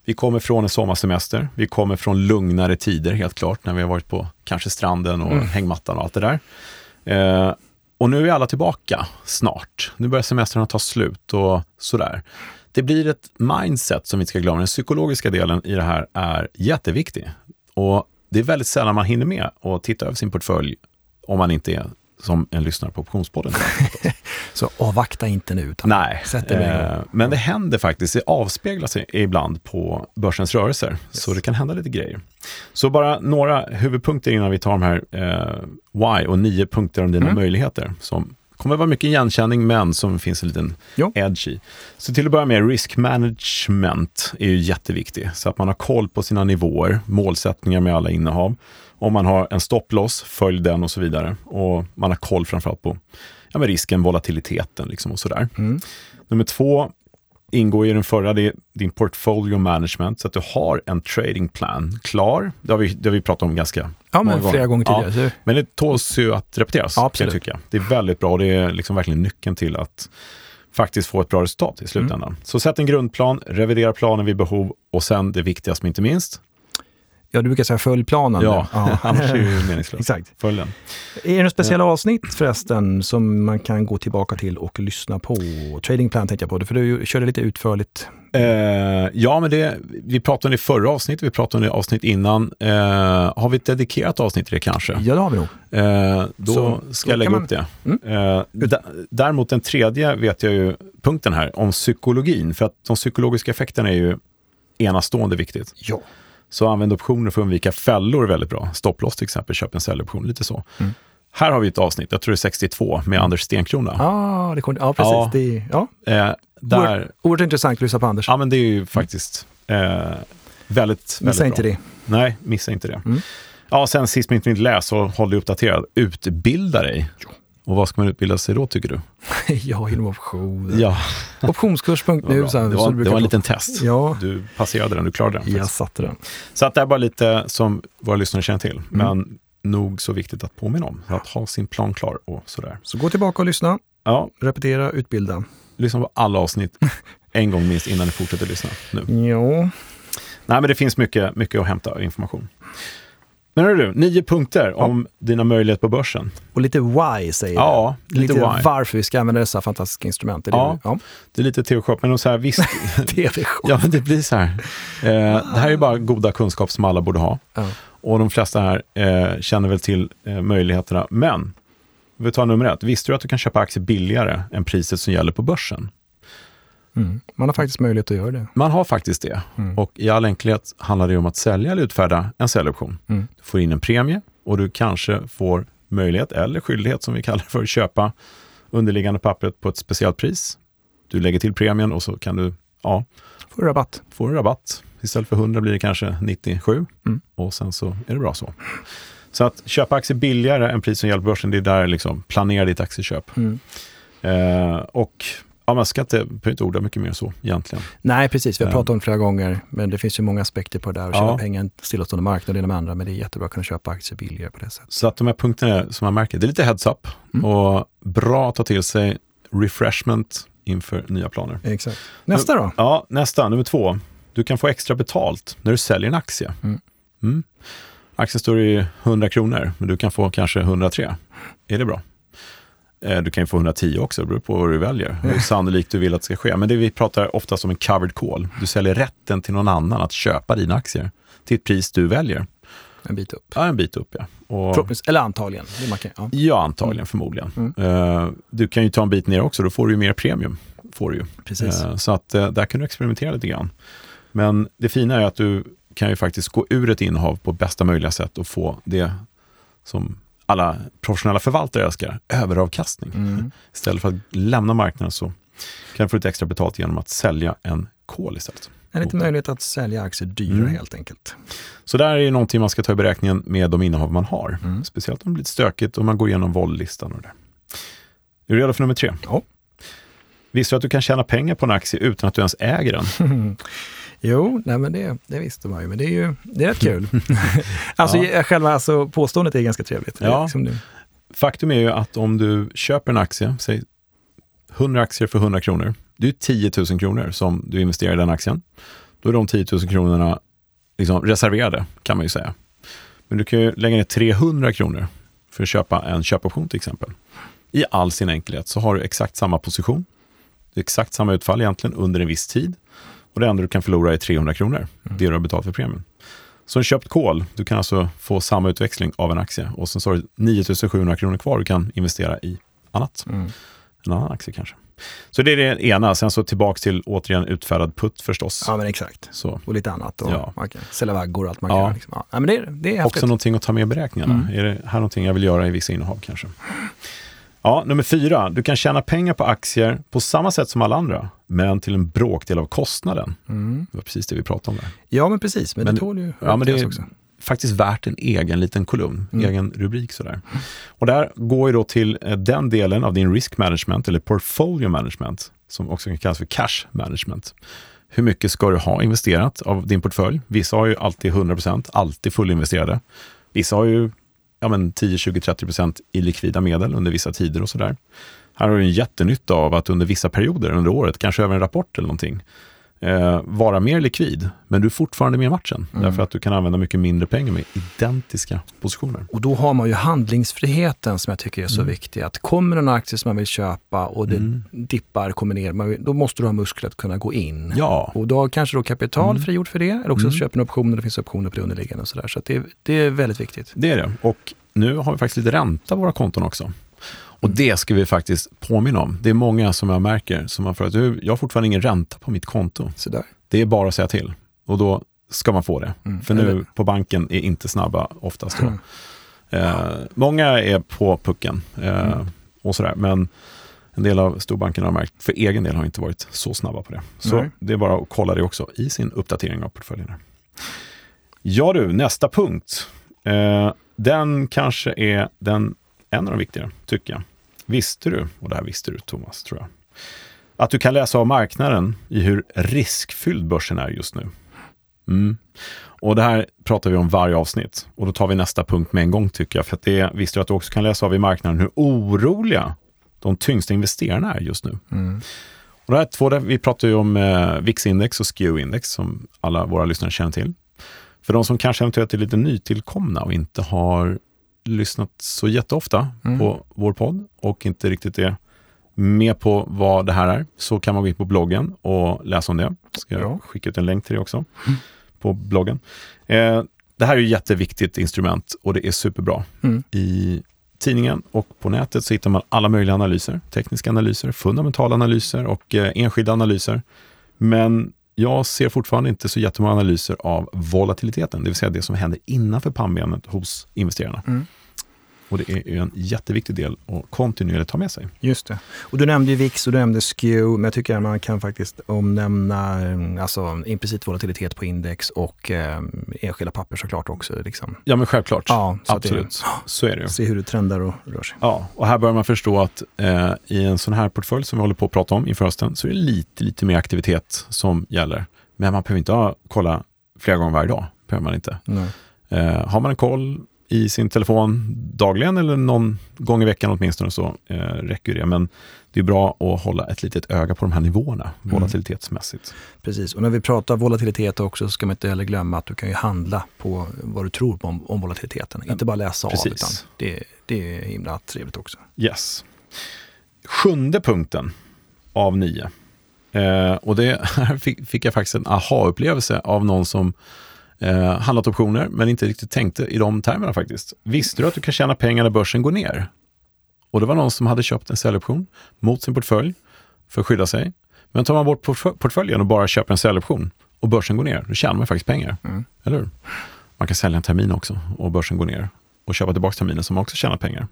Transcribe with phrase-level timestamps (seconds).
[0.05, 3.89] Vi kommer från en sommarsemester, vi kommer från lugnare tider helt klart, när vi har
[3.89, 5.47] varit på kanske stranden och Mm.
[5.47, 6.39] hängmattan och allt det där.
[7.05, 7.53] Eh,
[7.97, 9.91] och nu är alla tillbaka snart.
[9.97, 12.23] Nu börjar semestrarna ta slut och sådär.
[12.71, 14.57] Det blir ett mindset som vi inte ska glömma.
[14.57, 17.29] Den psykologiska delen i det här är jätteviktig.
[17.73, 20.75] Och det är väldigt sällan man hinner med att titta över sin portfölj
[21.27, 21.85] om man inte är
[22.23, 23.51] som en lyssnare på Optionspodden.
[24.53, 25.61] Så avvakta inte nu.
[25.61, 28.13] Utan Nej, Sätt dig eh, men det händer faktiskt.
[28.13, 30.97] Det avspeglar sig ibland på börsens rörelser.
[31.11, 32.19] Så det kan hända lite grejer.
[32.73, 35.55] Så bara några huvudpunkter innan vi tar de här eh,
[35.91, 37.35] why och nio punkter om dina Mm.
[37.35, 37.93] möjligheter.
[37.99, 41.11] Som kommer vara mycket igenkänning, men som finns en liten Jo.
[41.15, 41.59] edge i.
[41.97, 45.29] Så till att börja med, risk management är ju jätteviktig.
[45.33, 48.55] Så att man har koll på sina nivåer, målsättningar med alla innehav.
[48.99, 51.35] Om man har en stopploss, följ den och så vidare.
[51.45, 52.97] Och man har koll framförallt på
[53.51, 55.49] ja, risken, volatiliteten liksom och sådär.
[55.57, 55.79] Mm.
[56.27, 56.91] Nummer två
[57.55, 61.47] ingår i den förra, det är din portfolio management, så att du har en trading
[61.47, 62.51] plan klar.
[62.61, 65.03] Det har vi, det har vi pratat om ganska Ja, många men flera gånger Ja,
[65.03, 65.29] tidigare.
[65.29, 67.33] Så- men det tåls ju att repeteras, Ja, kan absolut.
[67.33, 67.59] jag tycka.
[67.69, 70.09] Det är väldigt bra och det är liksom verkligen nyckeln till att
[70.73, 72.23] faktiskt få ett bra resultat i slutändan.
[72.29, 72.35] Mm.
[72.43, 76.41] Så sätt en grundplan, revidera planen vid behov och sen det viktigaste men inte minst,
[77.31, 78.41] Ja, du brukar säga följ planen.
[78.41, 78.67] ja,
[79.01, 79.93] annars är det ju meningslöst.
[79.99, 80.33] Exakt.
[80.41, 80.67] Följ den.
[81.23, 85.35] Är det några speciella avsnitt förresten som man kan gå tillbaka till och lyssna på?
[85.87, 88.07] Trading plan tänkte jag på, för du körde lite utförligt.
[88.33, 88.41] Eh,
[89.13, 91.77] ja, men det, vi pratade om det i förra avsnittet, vi pratade om det i
[91.77, 92.53] avsnitt innan.
[92.59, 92.69] Eh,
[93.35, 94.93] har vi ett dedikerat avsnitt till det kanske?
[94.93, 95.47] Ja, det har vi nog.
[95.71, 97.65] Eh, då Så, ska jag lägga kan upp det.
[97.85, 97.99] Mm.
[98.03, 98.43] Eh,
[99.09, 102.53] däremot den tredje vet jag ju, punkten här, om psykologin.
[102.53, 104.17] För att de psykologiska effekterna är ju
[104.77, 105.73] enastående viktigt.
[105.75, 106.01] Ja.
[106.49, 108.69] Så använd optioner för att undvika fällor är väldigt bra.
[108.73, 110.63] Stopploss till exempel, köp en säljoption, lite så.
[110.77, 110.93] Mm.
[111.31, 113.91] Här har vi ett avsnitt, jag tror det är 62, med Anders Stenkrona.
[113.99, 115.11] Ah, det kom, ja, precis.
[115.11, 115.29] Ja.
[115.33, 115.87] Det, ja.
[116.07, 118.27] Eh, där, Oerhört, oerhört intressant att lyssna på Anders.
[118.27, 120.17] ja men det är ju faktiskt eh, väldigt,
[120.67, 121.47] väldigt Missa bra.
[121.47, 121.77] inte det.
[122.05, 123.01] Nej, missa inte det.
[123.05, 123.19] Mm.
[123.69, 125.85] Ja, sen sist men inte minst, läs och håll dig uppdaterad.
[125.95, 127.09] Utbilda dig.
[127.65, 128.99] Och vad ska man utbilda sig då tycker du?
[129.53, 130.79] ja, inom optioner.
[130.81, 130.97] Ja,
[131.41, 132.21] Optionskurs.nu.
[132.21, 132.61] det var, bra.
[132.69, 133.81] det var, det var en liten test.
[133.81, 135.47] Ja, Du passerade den, du klarade den.
[135.47, 135.75] jag faktiskt.
[135.77, 136.15] satte den.
[136.53, 138.81] Så att det är bara lite som våra lyssnare känner till.
[138.93, 139.07] Mm.
[139.07, 139.39] Men
[139.71, 141.01] nog så viktigt att påminna om.
[141.07, 142.77] Att ha sin plan klar och sådär.
[142.83, 145.43] Så gå tillbaka och lyssna, Ja, repetera, utbilda.
[145.77, 146.77] lyssna på alla avsnitt
[147.31, 149.27] en gång minst innan ni fortsätter lyssna nu.
[149.27, 149.69] Ja,
[150.47, 152.47] Nej, men det finns mycket, mycket att hämta information.
[153.57, 156.31] Men hörru du, nio punkter om dina möjligheter på börsen.
[156.53, 158.19] och lite why säger Ja, det.
[158.19, 158.41] lite why.
[158.63, 160.47] varför vi ska använda dessa fantastiska instrument.
[160.47, 160.79] Är det Ja.
[160.83, 160.99] du- ja.
[161.31, 162.59] Det är lite TV-shop, men så här, visst,
[163.07, 163.69] TV-show.
[163.69, 164.49] ja, men det blir så här.
[165.03, 167.39] Eh, det här är bara goda kunskap som alla borde ha.
[167.53, 167.67] Ja.
[168.01, 171.07] Och de flesta här eh, känner väl till eh, möjligheterna.
[171.09, 171.53] Men,
[172.17, 172.83] vi tar nummer ett.
[172.83, 175.89] Visste du att du kan köpa aktier billigare än priset som gäller på börsen?
[176.95, 177.21] Mm.
[177.35, 178.47] Man har faktiskt möjlighet att göra det.
[178.53, 179.41] Man har faktiskt det.
[179.55, 179.77] Mm.
[179.77, 182.97] Och i all enkelhet handlar det om att sälja eller utfärda en säljoption.
[183.07, 183.27] Mm.
[183.37, 187.37] Du får in en premie och du kanske får möjlighet, eller skyldighet som vi kallar
[187.37, 188.11] det för, att köpa
[188.69, 190.57] underliggande pappret på ett speciellt pris.
[191.07, 193.05] Du lägger till premien och så kan du, ja.
[193.49, 194.01] Får du rabatt.
[194.09, 194.83] Får du rabatt.
[195.01, 197.21] Istället för 100 blir det kanske 97 mm.
[197.35, 198.53] och sen så är det bra så.
[199.31, 202.65] Så att köpa aktier billigare än pris som gäller börsen, det är där liksom planera
[202.65, 203.37] ditt aktieköp.
[203.37, 203.59] Mm.
[204.21, 205.25] Eh, och
[205.65, 207.83] Ja, man ska inte, behöver inte orda mycket mer så egentligen.
[208.01, 208.61] Nej, precis.
[208.61, 210.99] Vi har pratat om det flera gånger, men det finns ju många aspekter på det
[210.99, 211.07] där.
[211.07, 211.37] Att tjäna ja.
[211.37, 214.51] pengar stillastående marknad det med andra, men det är jättebra att kunna köpa aktier billigare
[214.51, 214.93] på det sättet.
[214.93, 217.45] Så att de här punkterna som man märker, det är lite heads-up mm.
[217.45, 219.17] och bra att ta till sig
[219.51, 221.59] refreshment inför nya planer.
[221.63, 221.97] Exakt.
[222.25, 222.71] Nästa då?
[222.77, 223.99] Ja, nästa, nummer två.
[224.33, 226.53] Du kan få extra betalt när du säljer en aktie.
[226.63, 226.79] Mm.
[227.23, 227.43] Mm.
[228.15, 231.15] Aktien står i 100 kronor, men du kan få kanske 103.
[231.67, 232.01] Är det bra?
[233.01, 235.17] Eh, du kan ju få 110 också, det beror på vad du väljer.
[235.23, 236.57] Hur sannolikt du vill att det ska ske.
[236.57, 238.47] Men det vi pratar oftast om en covered call.
[238.59, 241.11] Du säljer rätten till någon annan att köpa dina aktier
[241.45, 242.45] till ett pris du väljer.
[243.09, 243.43] En bit upp.
[243.55, 244.25] Ja, en bit upp ja.
[244.47, 245.65] Och, Eller antagligen.
[245.99, 246.29] Kan, ja.
[246.31, 246.63] ja.
[246.63, 247.05] antagligen, mm.
[247.05, 247.51] förmodligen.
[247.57, 247.73] Mm.
[247.77, 250.57] Uh, du kan ju ta en bit ner också, då får du ju mer premium.
[250.93, 251.25] Får du ju.
[251.43, 251.83] Precis.
[251.83, 253.69] Uh, så att där kan du experimentera lite grann.
[254.31, 257.83] Men det fina är att du kan ju faktiskt gå ur ett innehav på bästa
[257.83, 259.11] möjliga sätt och få det
[259.83, 263.11] som alla professionella förvaltare älskar, överavkastning.
[263.15, 263.51] Mm.
[263.73, 265.31] Istället för att lämna marknaden så
[265.95, 268.69] kan du få lite extra betalt genom att sälja en kol istället.
[268.91, 270.71] En liten möjlighet att sälja aktier dyrare mm.
[270.71, 271.35] helt enkelt.
[271.85, 274.57] Så där är någonting man ska ta i beräkningen med de innehav man har.
[274.63, 274.83] Mm.
[274.83, 277.31] Speciellt om det blir lite stökigt och man går igenom våldlistan och det.
[278.47, 279.13] Är du redo för nummer tre?
[279.23, 279.41] Ja.
[280.51, 282.91] Visste du att du kan tjäna pengar på en aktie utan att du ens äger
[282.91, 283.05] den?
[284.21, 286.79] Jo, nej men det, det visste man ju, men det är ju det är rätt
[286.79, 287.07] kul.
[287.95, 288.43] alltså ja.
[288.43, 290.17] själva alltså, påståendet är ganska trevligt.
[290.21, 290.43] Ja.
[290.43, 290.69] Liksom
[291.33, 293.83] Faktum är ju att om du köper en aktie, säg
[294.77, 298.29] 100 aktier för 100 kronor, det är 10 000 kronor som du investerar i den
[298.29, 298.61] aktien.
[299.21, 300.39] Då är de 10 000 kronorna
[300.97, 302.53] liksom reserverade, kan man ju säga.
[303.27, 305.07] Men du kan ju lägga ner 300 kronor
[305.51, 307.09] för att köpa en köpoption till exempel.
[307.71, 310.05] I all sin enkelhet så har du exakt samma position.
[310.75, 312.75] Exakt samma utfall egentligen under en viss tid.
[313.35, 315.17] Och det enda du kan förlora är 300 kronor, mm.
[315.17, 316.03] det du har betalt för premien.
[316.65, 320.01] Så en köpt kol, du kan alltså få samma utväxling av en aktie och sen
[320.01, 322.57] så har du 9700 kronor kvar du kan investera i
[322.91, 323.25] annat.
[323.29, 323.47] Mm.
[324.05, 324.75] En annan aktie kanske.
[325.31, 326.15] Så det är det ena.
[326.15, 328.63] Sen så tillbaks till återigen utfärdad putt förstås.
[328.67, 329.29] Ja, men exakt.
[329.31, 329.61] Så.
[329.65, 330.21] Och lite annat.
[330.21, 330.53] Och ja.
[330.55, 331.85] man kan sälja vaggor och allt man ja.
[331.85, 331.93] kan.
[331.93, 332.23] Liksom.
[332.31, 334.33] Ja, men det, det är Också någonting att ta med i beräkningarna.
[334.33, 334.59] Mm.
[334.59, 336.47] Är det här någonting jag vill göra i vissa innehav kanske?
[337.65, 338.49] Ja, nummer fyra.
[338.49, 342.09] Du kan tjäna pengar på aktier på samma sätt som alla andra, men till en
[342.09, 343.35] bråkdel av kostnaden.
[343.49, 343.87] Mm.
[343.91, 344.89] Det var precis det vi pratade om där.
[345.09, 345.75] Ja, men precis.
[345.75, 347.03] Men, men det tål ju ja, men det är också.
[347.41, 349.45] faktiskt värt en egen liten kolumn, mm.
[349.49, 350.41] egen rubrik sådär.
[350.87, 354.89] Och där går ju då till eh, den delen av din risk management, eller portfolio
[354.89, 357.55] management, som också kan kallas för cash management.
[358.09, 360.41] Hur mycket ska du ha investerat av din portfölj?
[360.47, 362.99] Vissa har ju alltid 100%, alltid fullinvesterade.
[363.53, 364.11] Vissa har ju
[364.65, 367.95] ja, men 10, 20, 30 procent i likvida medel under vissa tider och sådär.
[368.55, 371.59] Här har du en jättenytta av att under vissa perioder under året, kanske över en
[371.59, 372.43] rapport eller någonting,
[372.99, 375.87] eh, vara mer likvid, men du är fortfarande med i matchen.
[375.91, 376.03] Mm.
[376.03, 379.25] Därför att du kan använda mycket mindre pengar med identiska positioner.
[379.31, 381.91] Och då har man ju handlingsfriheten som jag tycker är så mm.
[381.91, 382.21] viktig.
[382.21, 384.63] Att kommer en aktie som man vill köpa och det mm.
[384.71, 387.73] dippar, kommer ner, då måste du ha muskler att kunna gå in.
[387.75, 388.11] Ja.
[388.15, 389.41] Och då har kanske då kapital mm.
[389.43, 390.39] frigjort för det, eller också mm.
[390.39, 392.27] köper en option och det finns optioner på det underliggande och sådär.
[392.27, 393.71] Så, så det, det är väldigt viktigt.
[393.75, 394.11] Det är det.
[394.21, 396.71] Och nu har vi faktiskt lite ränta på våra konton också.
[397.45, 399.17] Och det ska vi faktiskt påminna om.
[399.21, 402.31] Det är många som jag märker som har frågat, jag har fortfarande ingen ränta på
[402.31, 402.91] mitt konto.
[402.95, 403.23] Så där.
[403.47, 404.33] Det är bara att säga till
[404.65, 405.93] och då ska man få det.
[406.05, 406.21] Mm.
[406.21, 408.59] För nu på banken är inte snabba oftast.
[408.59, 408.79] Mm.
[409.49, 412.27] Eh, många är på pucken eh, mm.
[412.61, 413.27] och sådär, men
[413.93, 416.91] en del av storbankerna har märkt, för egen del har inte varit så snabba på
[416.91, 417.01] det.
[417.19, 417.49] Så Nej.
[417.59, 420.11] det är bara att kolla det också i sin uppdatering av portföljen.
[421.41, 422.87] Ja du, nästa punkt.
[423.23, 425.75] Eh, den kanske är den
[426.09, 427.21] en av de viktigare, tycker jag.
[427.65, 429.67] Visste du, och det här visste du Thomas, tror jag,
[430.57, 434.27] att du kan läsa av marknaden i hur riskfylld börsen är just nu.
[435.07, 435.37] Mm.
[436.01, 439.03] Och det här pratar vi om varje avsnitt och då tar vi nästa punkt med
[439.03, 439.65] en gång tycker jag.
[439.65, 442.75] För att det visste du att du också kan läsa av i marknaden hur oroliga
[443.19, 444.77] de tyngsta investerarna är just nu.
[444.91, 445.21] Mm.
[445.85, 449.85] Och det här två, vi pratar ju om eh, VIX-index och SKEW-index som alla våra
[449.85, 450.53] lyssnare känner till.
[451.21, 454.19] För de som kanske eventuellt är lite nytillkomna och inte har
[454.65, 456.39] lyssnat så jätteofta mm.
[456.39, 458.35] på vår podd och inte riktigt är
[458.95, 462.51] med på vad det här är, så kan man gå in på bloggen och läsa
[462.51, 462.75] om det.
[462.97, 464.79] Ska jag skicka ut en länk till det också mm.
[465.19, 465.79] på bloggen.
[466.27, 466.63] Eh,
[466.97, 469.43] det här är ett jätteviktigt instrument och det är superbra.
[469.61, 469.83] Mm.
[469.91, 470.43] I
[470.77, 473.41] tidningen och på nätet så hittar man alla möjliga analyser.
[473.49, 476.81] Tekniska analyser, fundamentala analyser och eh, enskilda analyser.
[477.37, 481.95] Men jag ser fortfarande inte så jättemånga analyser av volatiliteten, det vill säga det som
[481.95, 484.23] händer innanför pannbenet hos investerarna.
[484.27, 484.45] Mm.
[485.29, 488.07] Och det är en jätteviktig del att kontinuerligt ta med sig.
[488.19, 488.59] Just det.
[488.81, 491.41] Och du nämnde ju VIX och du nämnde SKEW, men jag tycker att man kan
[491.41, 495.81] faktiskt omnämna alltså, implicit volatilitet på index och eh,
[496.21, 497.41] enskilda papper såklart också.
[497.45, 497.75] Liksom.
[497.83, 498.45] Ja, men självklart.
[498.47, 499.29] Ja, så Absolut.
[499.29, 500.07] Det, så är det ju.
[500.07, 501.37] Se hur det trendar och rör sig.
[501.41, 504.61] Ja, och här bör man förstå att eh, i en sån här portfölj som vi
[504.61, 507.85] håller på att prata om inför hösten, så är det lite, lite mer aktivitet som
[507.89, 508.25] gäller.
[508.57, 509.83] Men man behöver inte ha, kolla
[510.19, 510.85] flera gånger varje dag.
[511.07, 511.57] Behöver man inte.
[512.29, 517.11] Eh, har man en koll i sin telefon dagligen eller någon gång i veckan åtminstone
[517.11, 518.25] så eh, räcker det.
[518.25, 518.49] Men
[518.91, 521.55] det är bra att hålla ett litet öga på de här nivåerna mm.
[521.55, 522.53] volatilitetsmässigt.
[522.81, 525.75] Precis, och när vi pratar volatilitet också så ska man inte heller glömma att du
[525.75, 528.61] kan ju handla på vad du tror om, om volatiliteten.
[528.65, 529.45] Ja, inte bara läsa precis.
[529.45, 531.77] av, utan det, det är himla trevligt också.
[531.95, 532.45] Yes.
[533.45, 534.51] Sjunde punkten
[535.13, 535.69] av nio.
[536.31, 540.13] Eh, och det här fick, fick jag faktiskt en aha-upplevelse av någon som
[540.85, 543.93] eh, handlat optioner, men inte riktigt tänkte i de termerna faktiskt.
[544.03, 546.07] Visste du att du kan tjäna pengar när börsen går ner?
[546.91, 548.47] Och det var någon som hade köpt en säljoption
[548.79, 549.53] mot sin portfölj
[550.09, 550.73] för att skydda sig.
[551.11, 551.61] Men tar man bort
[551.99, 555.37] portföljen och bara köper en säljoption och börsen går ner, då tjänar man faktiskt pengar.
[555.43, 555.65] Mm.
[555.83, 556.09] Eller hur?
[556.77, 558.69] Man kan sälja en termin också och börsen går ner
[559.05, 560.67] och köpa tillbaka terminen som man också tjänar pengar.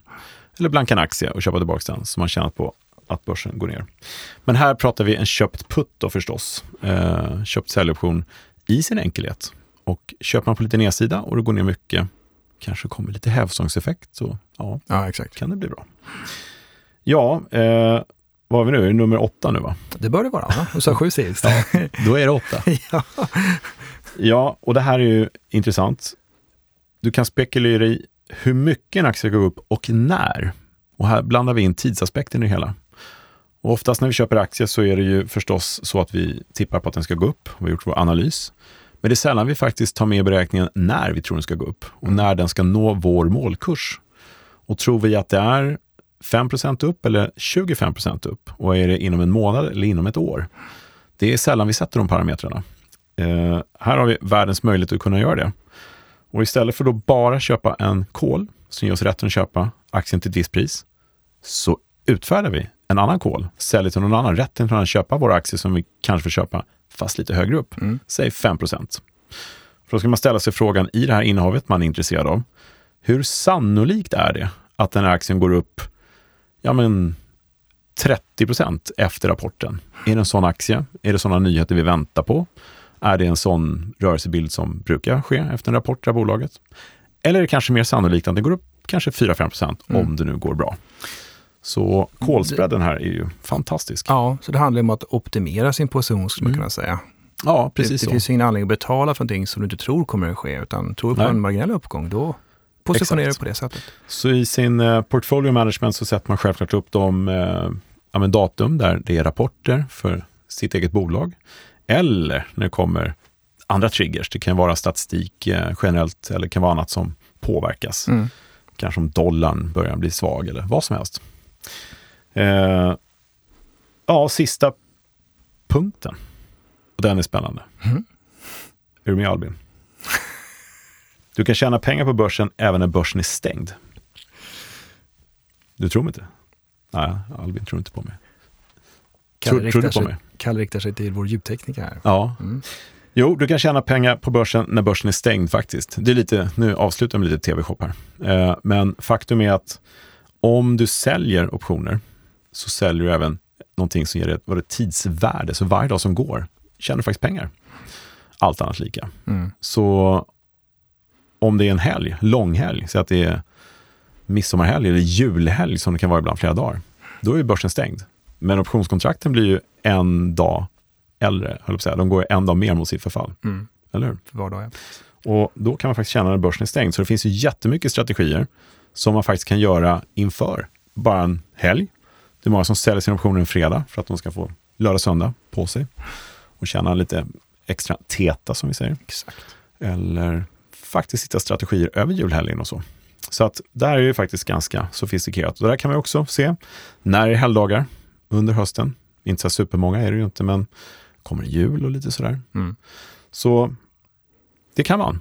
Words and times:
Eller 0.59 0.69
blanka 0.69 0.93
en 0.93 0.99
aktie 0.99 1.29
och 1.29 1.41
köpa 1.41 1.57
tillbaka 1.57 1.93
den 1.93 2.05
som 2.05 2.21
man 2.21 2.29
tjänat 2.29 2.55
på 2.55 2.73
att 3.07 3.25
börsen 3.25 3.57
går 3.57 3.67
ner. 3.67 3.85
Men 4.45 4.55
här 4.55 4.75
pratar 4.75 5.03
vi 5.03 5.15
en 5.15 5.25
köpt 5.25 5.67
putt 5.67 5.91
då 5.97 6.09
förstås. 6.09 6.63
Eh, 6.81 7.43
köpt 7.43 7.69
säljoption 7.69 8.25
i 8.67 8.83
sin 8.83 8.99
enkelhet. 8.99 9.53
Och 9.83 10.13
köper 10.19 10.45
man 10.45 10.55
på 10.55 10.63
lite 10.63 10.77
nedsida 10.77 11.21
och 11.21 11.35
det 11.35 11.41
går 11.41 11.53
ner 11.53 11.63
mycket, 11.63 12.07
kanske 12.59 12.87
kommer 12.87 13.11
lite 13.11 13.29
hävstångseffekt, 13.29 14.15
så 14.15 14.37
ja, 14.57 14.79
ja 14.87 15.09
exakt. 15.09 15.35
kan 15.35 15.49
det 15.49 15.55
bli 15.55 15.69
bra. 15.69 15.85
Ja, 17.03 17.41
eh, 17.51 18.01
vad 18.47 18.65
har 18.65 18.65
vi 18.65 18.71
nu? 18.71 18.93
Nummer 18.93 19.21
åtta 19.21 19.51
nu 19.51 19.59
va? 19.59 19.75
Det 19.97 20.09
bör 20.09 20.23
det 20.23 20.29
vara, 20.29 20.47
va? 20.47 20.67
Och 20.75 20.83
så 20.83 20.95
sju 20.95 21.11
sist. 21.11 21.43
ja, 21.43 21.63
då 22.05 22.15
är 22.15 22.25
det 22.25 22.31
åtta. 22.31 22.63
ja. 22.91 23.03
ja, 24.17 24.57
och 24.61 24.73
det 24.73 24.81
här 24.81 24.99
är 24.99 25.03
ju 25.03 25.29
intressant. 25.49 26.13
Du 27.01 27.11
kan 27.11 27.25
spekulera 27.25 27.85
i 27.85 28.05
hur 28.29 28.53
mycket 28.53 28.99
en 28.99 29.05
aktie 29.05 29.29
går 29.29 29.39
upp 29.39 29.59
och 29.67 29.89
när. 29.89 30.51
Och 30.97 31.07
här 31.07 31.21
blandar 31.21 31.53
vi 31.53 31.61
in 31.61 31.73
tidsaspekten 31.73 32.43
i 32.43 32.45
det 32.45 32.49
hela. 32.49 32.73
Och 33.61 33.71
oftast 33.71 34.01
när 34.01 34.07
vi 34.07 34.13
köper 34.13 34.35
aktier 34.35 34.67
så 34.67 34.81
är 34.81 34.95
det 34.95 35.03
ju 35.03 35.27
förstås 35.27 35.79
så 35.83 36.01
att 36.01 36.15
vi 36.15 36.43
tippar 36.53 36.79
på 36.79 36.89
att 36.89 36.95
den 36.95 37.03
ska 37.03 37.15
gå 37.15 37.25
upp. 37.25 37.49
Vi 37.57 37.65
har 37.65 37.69
gjort 37.69 37.87
vår 37.87 37.99
analys. 37.99 38.53
Men 39.03 39.09
det 39.09 39.13
är 39.13 39.15
sällan 39.15 39.47
vi 39.47 39.55
faktiskt 39.55 39.95
tar 39.95 40.05
med 40.05 40.17
i 40.17 40.23
beräkningen 40.23 40.69
när 40.75 41.11
vi 41.11 41.21
tror 41.21 41.37
den 41.37 41.43
ska 41.43 41.55
gå 41.55 41.65
upp 41.65 41.85
och 41.89 42.11
när 42.11 42.35
den 42.35 42.49
ska 42.49 42.63
nå 42.63 42.93
vår 42.93 43.25
målkurs. 43.25 44.01
Och 44.65 44.77
tror 44.77 44.99
vi 44.99 45.15
att 45.15 45.29
det 45.29 45.37
är 45.37 45.77
5% 46.23 46.85
upp 46.85 47.05
eller 47.05 47.31
25% 47.35 48.27
upp 48.27 48.49
och 48.57 48.77
är 48.77 48.87
det 48.87 48.97
inom 48.97 49.19
en 49.19 49.31
månad 49.31 49.65
eller 49.65 49.87
inom 49.87 50.07
ett 50.07 50.17
år? 50.17 50.47
Det 51.17 51.33
är 51.33 51.37
sällan 51.37 51.67
vi 51.67 51.73
sätter 51.73 51.99
de 51.99 52.07
parametrarna. 52.07 52.63
Eh, 53.15 53.61
här 53.79 53.97
har 53.97 54.05
vi 54.05 54.17
världens 54.21 54.63
möjlighet 54.63 54.91
att 54.91 54.99
kunna 54.99 55.19
göra 55.19 55.35
det. 55.35 55.51
Och 56.31 56.43
istället 56.43 56.75
för 56.75 56.89
att 56.89 57.05
bara 57.05 57.39
köpa 57.39 57.75
en 57.79 58.05
call 58.11 58.47
som 58.69 58.85
ger 58.85 58.93
oss 58.93 59.01
rätten 59.01 59.27
att 59.27 59.33
köpa 59.33 59.71
aktien 59.91 60.21
till 60.21 60.29
ett 60.29 60.37
visst 60.37 60.51
pris, 60.51 60.85
så 61.41 61.77
utfärdar 62.05 62.49
vi 62.49 62.69
en 62.87 62.99
annan 62.99 63.19
call, 63.19 63.47
säljer 63.57 63.91
till 63.91 64.01
någon 64.01 64.13
annan 64.13 64.35
rätten 64.35 64.73
att 64.73 64.87
köpa 64.87 65.17
våra 65.17 65.35
aktier 65.35 65.57
som 65.57 65.73
vi 65.73 65.85
kanske 66.01 66.23
får 66.23 66.29
köpa 66.29 66.65
fast 66.97 67.17
lite 67.17 67.35
högre 67.35 67.57
upp. 67.57 67.81
Mm. 67.81 67.99
Säg 68.07 68.31
5 68.31 68.57
För 68.57 68.67
då 69.89 69.99
ska 69.99 70.07
man 70.07 70.17
ställa 70.17 70.39
sig 70.39 70.53
frågan 70.53 70.89
i 70.93 71.05
det 71.05 71.13
här 71.13 71.21
innehavet 71.21 71.69
man 71.69 71.81
är 71.81 71.85
intresserad 71.85 72.27
av. 72.27 72.43
Hur 73.01 73.23
sannolikt 73.23 74.13
är 74.13 74.33
det 74.33 74.49
att 74.75 74.91
den 74.91 75.03
här 75.03 75.11
aktien 75.11 75.39
går 75.39 75.53
upp 75.53 75.81
ja, 76.61 76.73
men 76.73 77.15
30% 78.37 78.91
efter 78.97 79.29
rapporten? 79.29 79.81
Är 80.05 80.15
det 80.15 80.19
en 80.19 80.25
sån 80.25 80.43
aktie? 80.43 80.85
Är 81.01 81.13
det 81.13 81.19
sådana 81.19 81.39
nyheter 81.39 81.75
vi 81.75 81.81
väntar 81.81 82.23
på? 82.23 82.45
Är 82.99 83.17
det 83.17 83.25
en 83.25 83.35
sån 83.35 83.93
rörelsebild 83.99 84.51
som 84.51 84.79
brukar 84.79 85.21
ske 85.21 85.37
efter 85.37 85.71
en 85.71 85.75
rapport 85.75 86.07
av 86.07 86.13
bolaget? 86.13 86.51
Eller 87.21 87.39
är 87.39 87.41
det 87.41 87.47
kanske 87.47 87.73
mer 87.73 87.83
sannolikt 87.83 88.27
att 88.27 88.35
den 88.35 88.43
går 88.43 88.51
upp 88.51 88.63
kanske 88.85 89.09
4-5 89.09 89.75
mm. 89.89 90.01
om 90.01 90.15
det 90.15 90.23
nu 90.23 90.37
går 90.37 90.55
bra? 90.55 90.77
Så 91.63 92.09
kolspreaden 92.19 92.81
här 92.81 92.95
är 92.95 93.05
ju 93.05 93.27
fantastisk. 93.41 94.05
Ja, 94.09 94.37
så 94.41 94.51
det 94.51 94.57
handlar 94.57 94.79
om 94.79 94.89
att 94.89 95.03
optimera 95.09 95.73
sin 95.73 95.87
position 95.87 96.29
skulle 96.29 96.45
man 96.45 96.51
mm. 96.51 96.59
kunna 96.59 96.69
säga. 96.69 96.99
Ja, 97.45 97.71
precis 97.75 98.01
Det, 98.01 98.07
det 98.07 98.11
finns 98.11 98.29
ingen 98.29 98.41
anledning 98.41 98.63
att 98.63 98.79
betala 98.79 99.13
för 99.13 99.23
någonting 99.23 99.47
som 99.47 99.61
du 99.61 99.65
inte 99.65 99.77
tror 99.77 100.05
kommer 100.05 100.29
att 100.29 100.37
ske, 100.37 100.59
utan 100.59 100.95
tror 100.95 101.09
du 101.09 101.15
på 101.15 101.21
Nej. 101.21 101.31
en 101.31 101.39
marginell 101.39 101.71
uppgång, 101.71 102.09
då 102.09 102.35
positionerar 102.83 103.27
du 103.27 103.39
på 103.39 103.45
det 103.45 103.53
sättet. 103.53 103.81
Så 104.07 104.29
i 104.29 104.45
sin 104.45 104.79
eh, 104.79 105.01
portfolio 105.01 105.51
management 105.51 105.95
så 105.95 106.05
sätter 106.05 106.29
man 106.29 106.37
självklart 106.37 106.73
upp 106.73 106.91
de 106.91 107.27
eh, 107.27 107.69
ja, 108.11 108.27
datum 108.27 108.77
där 108.77 109.01
det 109.05 109.17
är 109.17 109.23
rapporter 109.23 109.85
för 109.89 110.25
sitt 110.47 110.75
eget 110.75 110.91
bolag. 110.91 111.33
Eller 111.87 112.47
när 112.55 112.65
det 112.65 112.69
kommer 112.69 113.13
andra 113.67 113.89
triggers. 113.89 114.29
Det 114.29 114.39
kan 114.39 114.57
vara 114.57 114.75
statistik 114.75 115.47
eh, 115.47 115.71
generellt 115.83 116.29
eller 116.29 116.39
det 116.39 116.49
kan 116.49 116.61
vara 116.61 116.71
annat 116.71 116.89
som 116.89 117.15
påverkas. 117.39 118.07
Mm. 118.07 118.27
Kanske 118.75 119.01
om 119.01 119.09
dollarn 119.09 119.71
börjar 119.73 119.95
bli 119.95 120.11
svag 120.11 120.47
eller 120.47 120.61
vad 120.61 120.83
som 120.83 120.95
helst. 120.95 121.21
Eh, 122.33 122.95
ja, 124.05 124.29
sista 124.29 124.73
punkten. 125.67 126.15
Och 126.95 127.01
den 127.01 127.17
är 127.17 127.21
spännande. 127.21 127.63
Mm. 127.83 128.05
Är 129.03 129.11
du 129.11 129.15
med 129.15 129.27
Albin? 129.27 129.57
Du 131.35 131.45
kan 131.45 131.55
tjäna 131.55 131.79
pengar 131.79 132.05
på 132.05 132.13
börsen 132.13 132.49
även 132.57 132.79
när 132.79 132.87
börsen 132.87 133.19
är 133.19 133.23
stängd. 133.23 133.71
Du 135.77 135.89
tror 135.89 136.03
mig 136.03 136.09
inte? 136.09 136.27
Nej, 136.91 137.15
Albin 137.37 137.65
tror 137.65 137.79
inte 137.79 137.91
på 137.91 138.01
mig. 138.01 138.13
Kalle 139.39 139.71
tror, 139.71 139.81
du 139.81 139.91
på 139.91 140.01
mig? 140.01 140.15
Kalle 140.37 140.59
riktar 140.59 140.79
sig 140.79 140.93
till 140.93 141.11
vår 141.11 141.27
ljudtekniker 141.27 141.81
här. 141.81 141.99
Ja. 142.03 142.35
Mm. 142.39 142.61
Jo, 143.13 143.35
du 143.35 143.47
kan 143.47 143.59
tjäna 143.59 143.81
pengar 143.81 144.15
på 144.15 144.31
börsen 144.31 144.65
när 144.69 144.81
börsen 144.81 145.07
är 145.07 145.11
stängd 145.11 145.51
faktiskt. 145.51 145.95
Det 145.99 146.11
är 146.11 146.15
lite, 146.15 146.49
nu 146.55 146.75
avslutar 146.75 147.17
jag 147.17 147.19
med 147.19 147.29
lite 147.29 147.45
tv-shop 147.45 147.77
här. 147.79 147.93
Eh, 148.49 148.57
men 148.63 148.95
faktum 148.99 149.41
är 149.41 149.51
att 149.51 149.81
om 150.39 150.77
du 150.77 150.87
säljer 150.87 151.55
optioner 151.55 151.99
så 152.53 152.69
säljer 152.69 153.03
du 153.03 153.13
även 153.13 153.39
någonting 153.75 154.05
som 154.05 154.21
ger 154.21 154.27
dig 154.27 154.59
ett 154.59 154.67
tidsvärde. 154.67 155.53
Så 155.53 155.65
varje 155.65 155.89
dag 155.89 156.01
som 156.01 156.15
går 156.15 156.47
tjänar 156.79 156.97
du 156.97 157.03
faktiskt 157.03 157.21
pengar. 157.21 157.49
Allt 158.39 158.61
annat 158.61 158.79
lika. 158.79 159.09
Mm. 159.27 159.51
Så 159.59 160.25
om 161.39 161.57
det 161.57 161.67
är 161.67 161.71
en 161.71 161.79
helg, 161.79 162.15
långhelg, 162.21 162.87
så 162.87 162.99
att 162.99 163.07
det 163.07 163.23
är 163.23 163.41
midsommarhelg 164.25 164.89
eller 164.89 164.99
julhelg 164.99 165.79
som 165.79 165.93
det 165.93 165.99
kan 165.99 166.09
vara 166.09 166.19
ibland 166.19 166.39
flera 166.39 166.53
dagar, 166.53 166.81
då 167.21 167.33
är 167.33 167.43
börsen 167.43 167.69
stängd. 167.69 168.01
Men 168.39 168.59
optionskontrakten 168.59 169.31
blir 169.31 169.45
ju 169.45 169.59
en 169.81 170.35
dag 170.35 170.65
äldre, 171.19 171.57
höll 171.61 171.79
säga. 171.79 171.95
De 171.95 172.09
går 172.09 172.25
en 172.29 172.45
dag 172.45 172.57
mer 172.57 172.73
mot 172.73 172.87
sitt 172.87 173.03
förfall. 173.03 173.33
Mm. 173.43 173.67
Eller 173.93 174.07
hur? 174.07 174.17
För 174.25 174.37
var 174.37 174.49
dag, 174.49 174.63
ja. 174.63 174.69
Och 175.31 175.51
då 175.55 175.75
kan 175.75 175.87
man 175.87 175.95
faktiskt 175.95 176.11
tjäna 176.11 176.29
när 176.29 176.37
börsen 176.37 176.61
är 176.61 176.65
stängd. 176.65 176.93
Så 176.93 177.01
det 177.01 177.05
finns 177.05 177.25
ju 177.25 177.29
jättemycket 177.29 177.91
strategier 177.91 178.47
som 178.93 179.13
man 179.13 179.23
faktiskt 179.23 179.47
kan 179.47 179.59
göra 179.59 180.01
inför 180.13 180.67
bara 180.93 181.21
en 181.21 181.41
helg. 181.55 181.87
Det 182.43 182.47
är 182.47 182.51
många 182.51 182.63
som 182.63 182.75
säljer 182.75 183.01
sina 183.01 183.15
optioner 183.15 183.39
en 183.39 183.45
fredag 183.45 183.83
för 183.89 184.01
att 184.01 184.07
de 184.07 184.17
ska 184.17 184.31
få 184.31 184.51
lördag, 184.77 185.01
söndag 185.01 185.33
på 185.51 185.67
sig 185.67 185.87
och 186.59 186.67
tjäna 186.67 186.93
lite 186.93 187.25
extra 187.65 187.97
teta 188.07 188.53
som 188.53 188.69
vi 188.69 188.75
säger. 188.75 188.97
Exakt. 189.01 189.55
Eller 189.79 190.43
faktiskt 190.71 191.23
hitta 191.23 191.39
strategier 191.39 191.89
över 191.93 192.13
julhelgen 192.13 192.59
och 192.59 192.67
så. 192.67 192.81
Så 193.29 193.43
att 193.43 193.61
där 193.71 193.97
är 193.97 194.07
det 194.07 194.13
faktiskt 194.13 194.43
ganska 194.43 194.87
sofistikerat. 194.91 195.61
Och 195.61 195.67
där 195.67 195.77
kan 195.77 195.91
man 195.91 195.97
också 195.97 196.25
se 196.25 196.55
när 197.01 197.27
det 197.27 197.33
är 197.33 197.37
helgdagar 197.37 197.85
under 198.29 198.53
hösten. 198.53 198.95
Inte 199.23 199.41
så 199.41 199.49
supermånga 199.49 199.99
är 199.99 200.11
det 200.11 200.17
ju 200.17 200.23
inte, 200.23 200.43
men 200.43 200.67
kommer 201.23 201.43
jul 201.43 201.85
och 201.85 201.91
lite 201.91 202.11
sådär. 202.11 202.41
Mm. 202.55 202.75
Så 203.31 203.75
det 204.75 204.83
kan 204.83 204.99
man. 204.99 205.19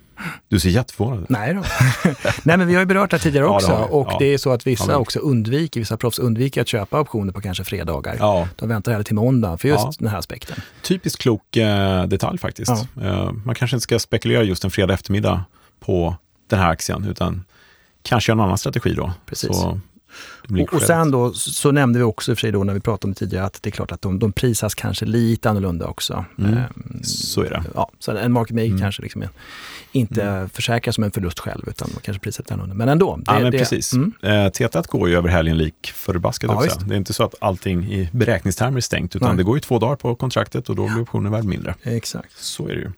Du 0.48 0.60
ser 0.60 0.68
jätteförvånad 0.70 1.22
ut. 1.22 1.28
Nej 1.28 1.54
då. 1.54 1.62
Nej, 2.42 2.56
men 2.58 2.66
vi 2.66 2.74
har 2.74 2.80
ju 2.80 2.86
berört 2.86 3.10
det 3.10 3.16
här 3.16 3.22
tidigare 3.22 3.44
Ja, 3.46 3.50
det 3.50 3.54
också. 3.56 3.70
har 3.72 3.86
vi. 3.86 3.92
och 3.92 4.06
Ja. 4.10 4.16
det 4.18 4.34
är 4.34 4.38
så 4.38 4.52
att 4.52 4.66
vissa 4.66 4.92
Ja, 4.92 4.98
också 4.98 5.18
undviker, 5.18 5.80
vissa 5.80 5.96
proffs 5.96 6.18
undviker 6.18 6.60
att 6.60 6.68
köpa 6.68 7.00
optioner 7.00 7.32
på 7.32 7.40
kanske 7.40 7.64
fredagar. 7.64 8.16
Ja, 8.18 8.48
De 8.56 8.68
väntar 8.68 8.92
hellre 8.92 9.04
till 9.04 9.14
måndag 9.14 9.56
för 9.58 9.68
just 9.68 9.84
Ja. 9.84 9.92
den 9.98 10.08
här 10.08 10.18
aspekten. 10.18 10.56
typiskt 10.82 11.22
klok 11.22 11.56
eh, 11.56 12.04
detalj 12.04 12.38
faktiskt. 12.38 12.70
Eh, 13.02 13.32
man 13.44 13.54
kanske 13.54 13.76
inte 13.76 13.82
ska 13.82 13.98
spekulera 13.98 14.42
just 14.42 14.64
en 14.64 14.70
fredag 14.70 14.94
eftermiddag 14.94 15.44
på 15.80 16.16
den 16.50 16.58
här 16.58 16.70
aktien, 16.70 17.04
utan 17.04 17.44
kanske 18.02 18.32
en 18.32 18.40
annan 18.40 18.58
strategi 18.58 18.94
då. 18.94 19.12
Precis. 19.26 19.56
Så 19.56 19.80
det 19.91 19.91
Och, 20.62 20.74
och 20.74 20.82
sen 20.82 21.10
då 21.10 21.32
så 21.32 21.70
nämnde 21.70 21.98
vi 21.98 22.04
också 22.04 22.30
i 22.30 22.34
och 22.34 22.38
för 22.38 22.40
sig 22.40 22.52
då 22.52 22.64
när 22.64 22.74
vi 22.74 22.80
pratade 22.80 23.06
om 23.06 23.12
det 23.12 23.18
tidigare 23.18 23.46
att 23.46 23.58
det 23.62 23.68
är 23.68 23.70
klart 23.70 23.92
att 23.92 24.02
de, 24.02 24.18
de 24.18 24.32
prisas 24.32 24.74
kanske 24.74 25.04
lite 25.04 25.50
annorlunda 25.50 25.86
också. 25.86 26.24
Mm. 26.38 26.54
Ehm, 26.54 27.00
Så 27.02 27.42
är 27.42 27.50
det. 27.50 27.62
Ja, 27.74 27.90
så 27.98 28.16
en 28.16 28.32
market 28.32 28.54
maker 28.54 28.66
Mm. 28.66 28.80
kanske 28.80 29.02
liksom 29.02 29.24
inte 29.92 30.48
försäkrar 30.52 30.92
som 30.92 31.04
en 31.04 31.10
förlust 31.10 31.38
själv 31.38 31.62
utan 31.68 31.88
de 31.94 32.00
kanske 32.00 32.20
prisar 32.20 32.42
lite 32.44 32.54
annorlunda. 32.54 32.74
Men 32.76 32.88
ändå. 32.88 33.16
Det, 33.16 33.22
Ja, 33.26 33.40
men 33.40 33.52
det, 33.52 33.58
precis. 33.58 33.92
Mm, 33.92 34.12
Eh, 34.22 34.28
T1 34.30 34.88
går 34.88 35.08
ju 35.08 35.16
över 35.16 35.28
helgen 35.28 35.58
lik 35.58 35.92
förbaskat 35.94 36.50
Ja, 36.50 36.64
också. 36.64 36.78
Det 36.80 36.94
är 36.94 36.98
inte 36.98 37.12
så 37.12 37.24
att 37.24 37.34
allting 37.40 37.84
i 37.92 38.08
beräkningstermer 38.12 38.76
är 38.76 38.80
stängt, 38.80 39.16
utan 39.16 39.28
Nej. 39.28 39.36
det 39.36 39.42
går 39.42 39.56
ju 39.56 39.60
två 39.60 39.78
dagar 39.78 39.96
på 39.96 40.14
kontraktet 40.14 40.68
och 40.68 40.76
då 40.76 40.88
blir 40.88 41.02
optionen 41.02 41.32
värd 41.32 41.44
mindre. 41.44 41.74
exakt. 41.82 42.32
Så 42.38 42.68
är 42.68 42.74
det 42.74 42.80
ju. 42.80 42.90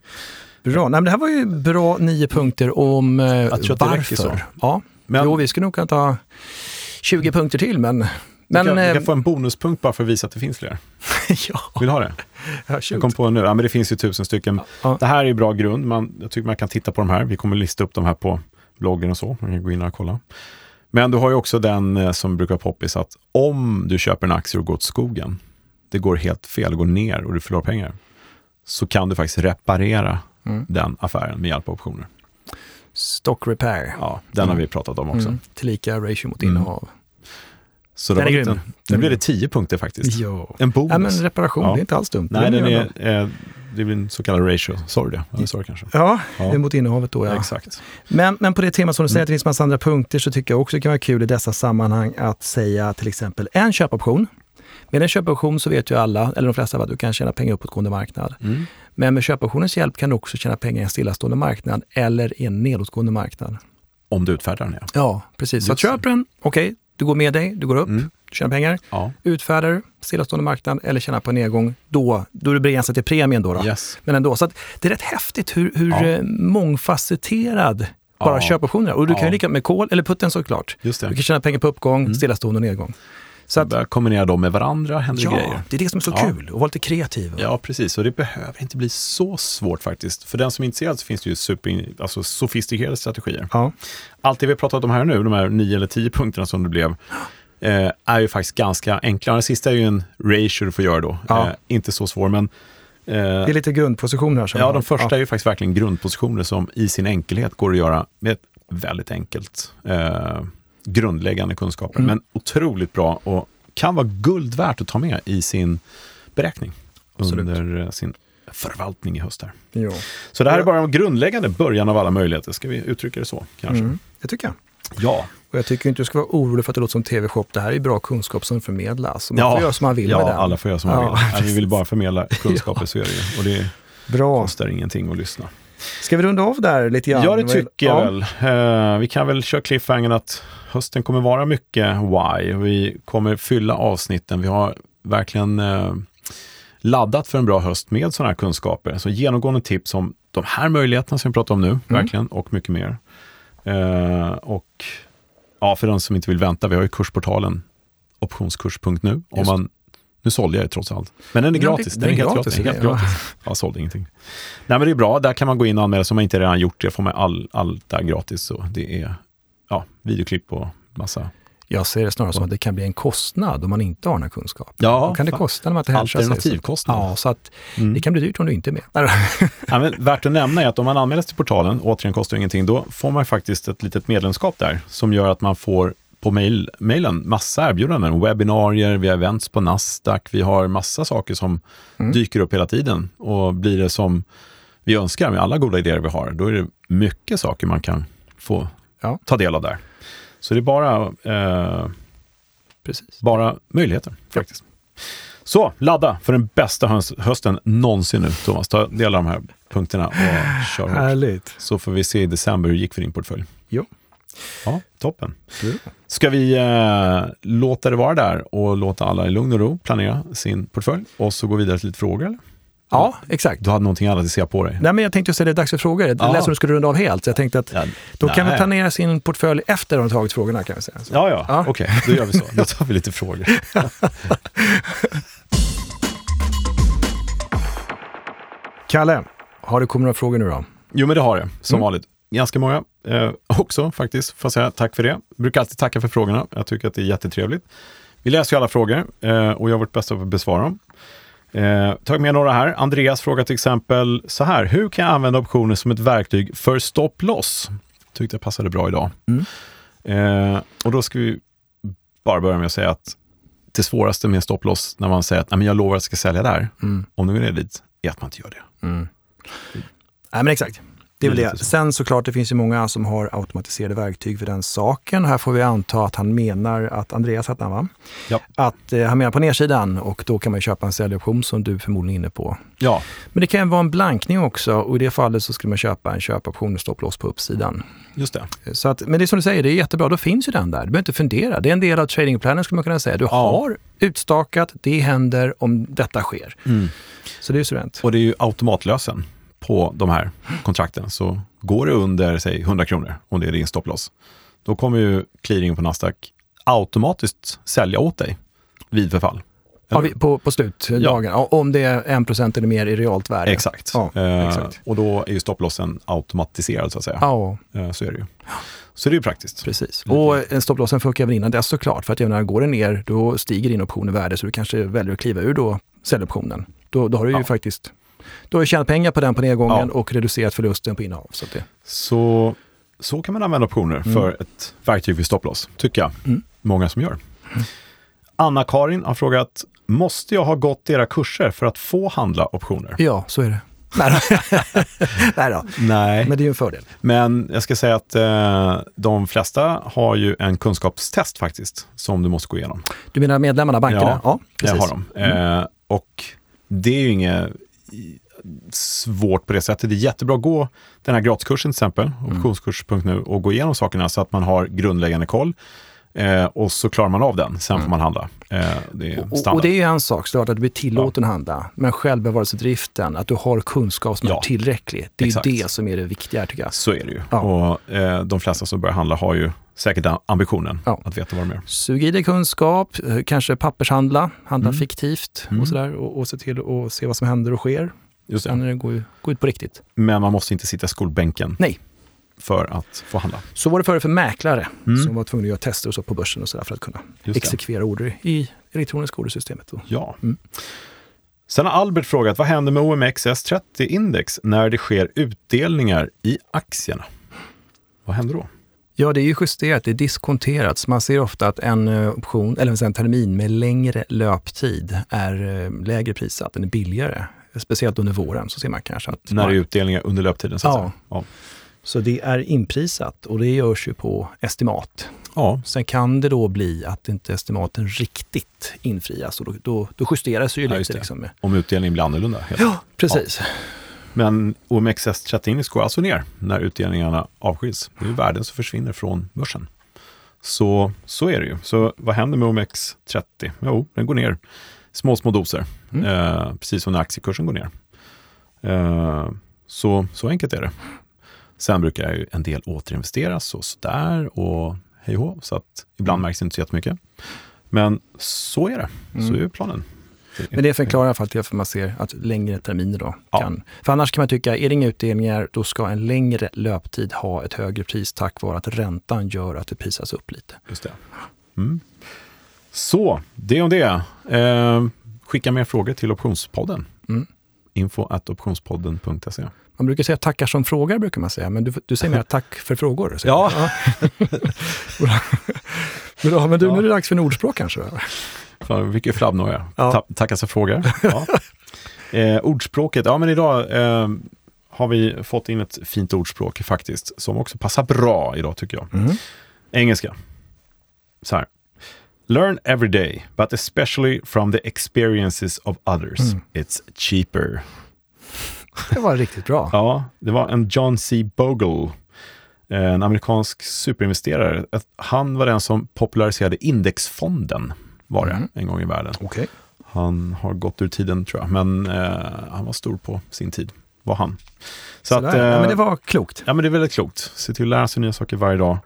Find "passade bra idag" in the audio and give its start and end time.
258.41-259.11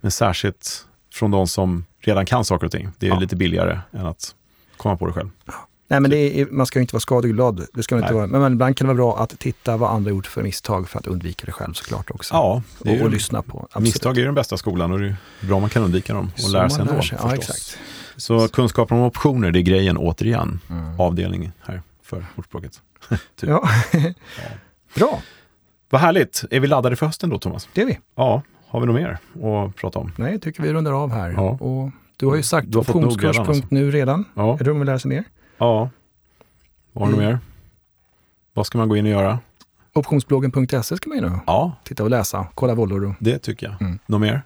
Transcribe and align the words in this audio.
men 0.00 0.10
särskilt 0.10 0.86
från 1.14 1.30
de 1.30 1.46
som 1.46 1.84
redan 2.00 2.26
kan 2.26 2.44
saker 2.44 2.66
och 2.66 2.72
ting. 2.72 2.88
Det 2.98 3.06
är 3.06 3.10
Ja. 3.10 3.18
lite 3.18 3.36
billigare 3.36 3.78
än 3.92 4.06
att 4.06 4.34
komma 4.76 4.96
på 4.96 5.06
det 5.06 5.12
själv. 5.12 5.30
Nej, 5.88 6.00
men 6.00 6.10
det 6.10 6.40
är, 6.40 6.46
man 6.50 6.66
ska 6.66 6.78
ju 6.78 6.80
inte 6.80 6.94
vara 6.94 7.00
skadeglad. 7.00 7.66
Det 7.74 7.82
ska 7.82 7.94
man 7.94 8.02
inte 8.04 8.14
vara. 8.14 8.26
Men 8.26 8.52
ibland 8.52 8.76
kan 8.76 8.86
det 8.86 8.94
vara 8.94 9.14
bra 9.14 9.22
att 9.22 9.38
titta 9.38 9.76
vad 9.76 9.90
andra 9.90 10.10
gjort 10.10 10.26
för 10.26 10.42
misstag 10.42 10.88
för 10.88 10.98
att 10.98 11.06
undvika 11.06 11.46
det 11.46 11.52
själv 11.52 11.72
såklart 11.72 12.10
också. 12.10 12.34
Ja, 12.34 12.62
och, 12.78 12.86
ju, 12.86 13.02
och 13.02 13.10
lyssna 13.10 13.42
på. 13.42 13.58
Absolut. 13.62 13.82
misstag 13.84 14.18
är 14.18 14.24
den 14.24 14.34
bästa 14.34 14.56
skolan 14.56 14.92
och 14.92 14.98
det 15.00 15.06
är 15.06 15.16
bra 15.40 15.54
om 15.56 15.60
man 15.62 15.70
kan 15.70 15.82
undvika 15.82 16.14
dem 16.14 16.30
och 16.34 16.40
Så 16.40 16.48
lära 16.52 16.70
sig 16.70 16.80
ändå. 16.80 17.02
sig. 17.02 17.18
Ja, 17.22 17.34
exakt. 17.34 17.78
Så 18.16 18.48
kunskapen 18.48 18.98
om 18.98 19.04
optioner, 19.04 19.50
det 19.50 19.58
är 19.58 19.62
grejen 19.62 19.96
återigen. 19.96 20.60
Mm. 20.70 21.00
Avdelning 21.00 21.52
här 21.60 21.82
för 22.02 22.26
ordspråket. 22.36 22.82
typ. 23.08 23.50
ja. 23.50 23.68
Bra. 24.94 25.22
Vad 25.90 26.00
härligt. 26.00 26.44
Är 26.50 26.60
vi 26.60 26.66
laddade 26.66 26.96
för 26.96 27.06
hösten 27.06 27.30
då, 27.30 27.38
Thomas? 27.38 27.68
Det 27.74 27.82
är 27.82 27.86
vi. 27.86 27.98
Ja. 28.14 28.42
Har 28.66 28.80
vi 28.80 28.86
något 28.86 28.94
mer 28.94 29.18
att 29.34 29.76
prata 29.76 29.98
om? 29.98 30.12
Nej, 30.16 30.32
jag 30.32 30.42
tycker 30.42 30.62
vi 30.62 30.72
rundar 30.72 30.92
av 30.92 31.12
här. 31.12 31.30
Ja. 31.30 31.50
Och 31.50 31.90
du 32.16 32.26
har 32.26 32.36
ju 32.36 32.42
sagt 32.42 32.76
optionskurs.nu 32.76 33.90
redan. 33.90 33.92
redan. 33.92 34.24
Ja. 34.34 34.58
Är 34.60 34.64
det 34.64 34.70
om 34.70 34.80
att 34.80 34.86
lära 34.86 34.98
sig 34.98 35.08
mer? 35.08 35.24
Ja. 35.58 35.90
Vad 36.92 37.04
har 37.04 37.12
du 37.12 37.18
mm. 37.18 37.32
mer? 37.32 37.38
Vad 38.54 38.66
ska 38.66 38.78
man 38.78 38.88
gå 38.88 38.96
in 38.96 39.04
och 39.04 39.10
göra? 39.10 39.38
Optionsbloggen.se 39.92 40.96
ska 40.96 41.08
man 41.08 41.18
ju 41.18 41.24
nu 41.24 41.38
ja. 41.46 41.72
titta 41.84 42.02
och 42.02 42.10
läsa, 42.10 42.46
kolla 42.54 42.74
vållor. 42.74 43.14
Det 43.18 43.38
tycker 43.38 43.66
jag. 43.66 43.82
Mm. 43.82 43.98
Något 44.06 44.20
mer? 44.20 44.42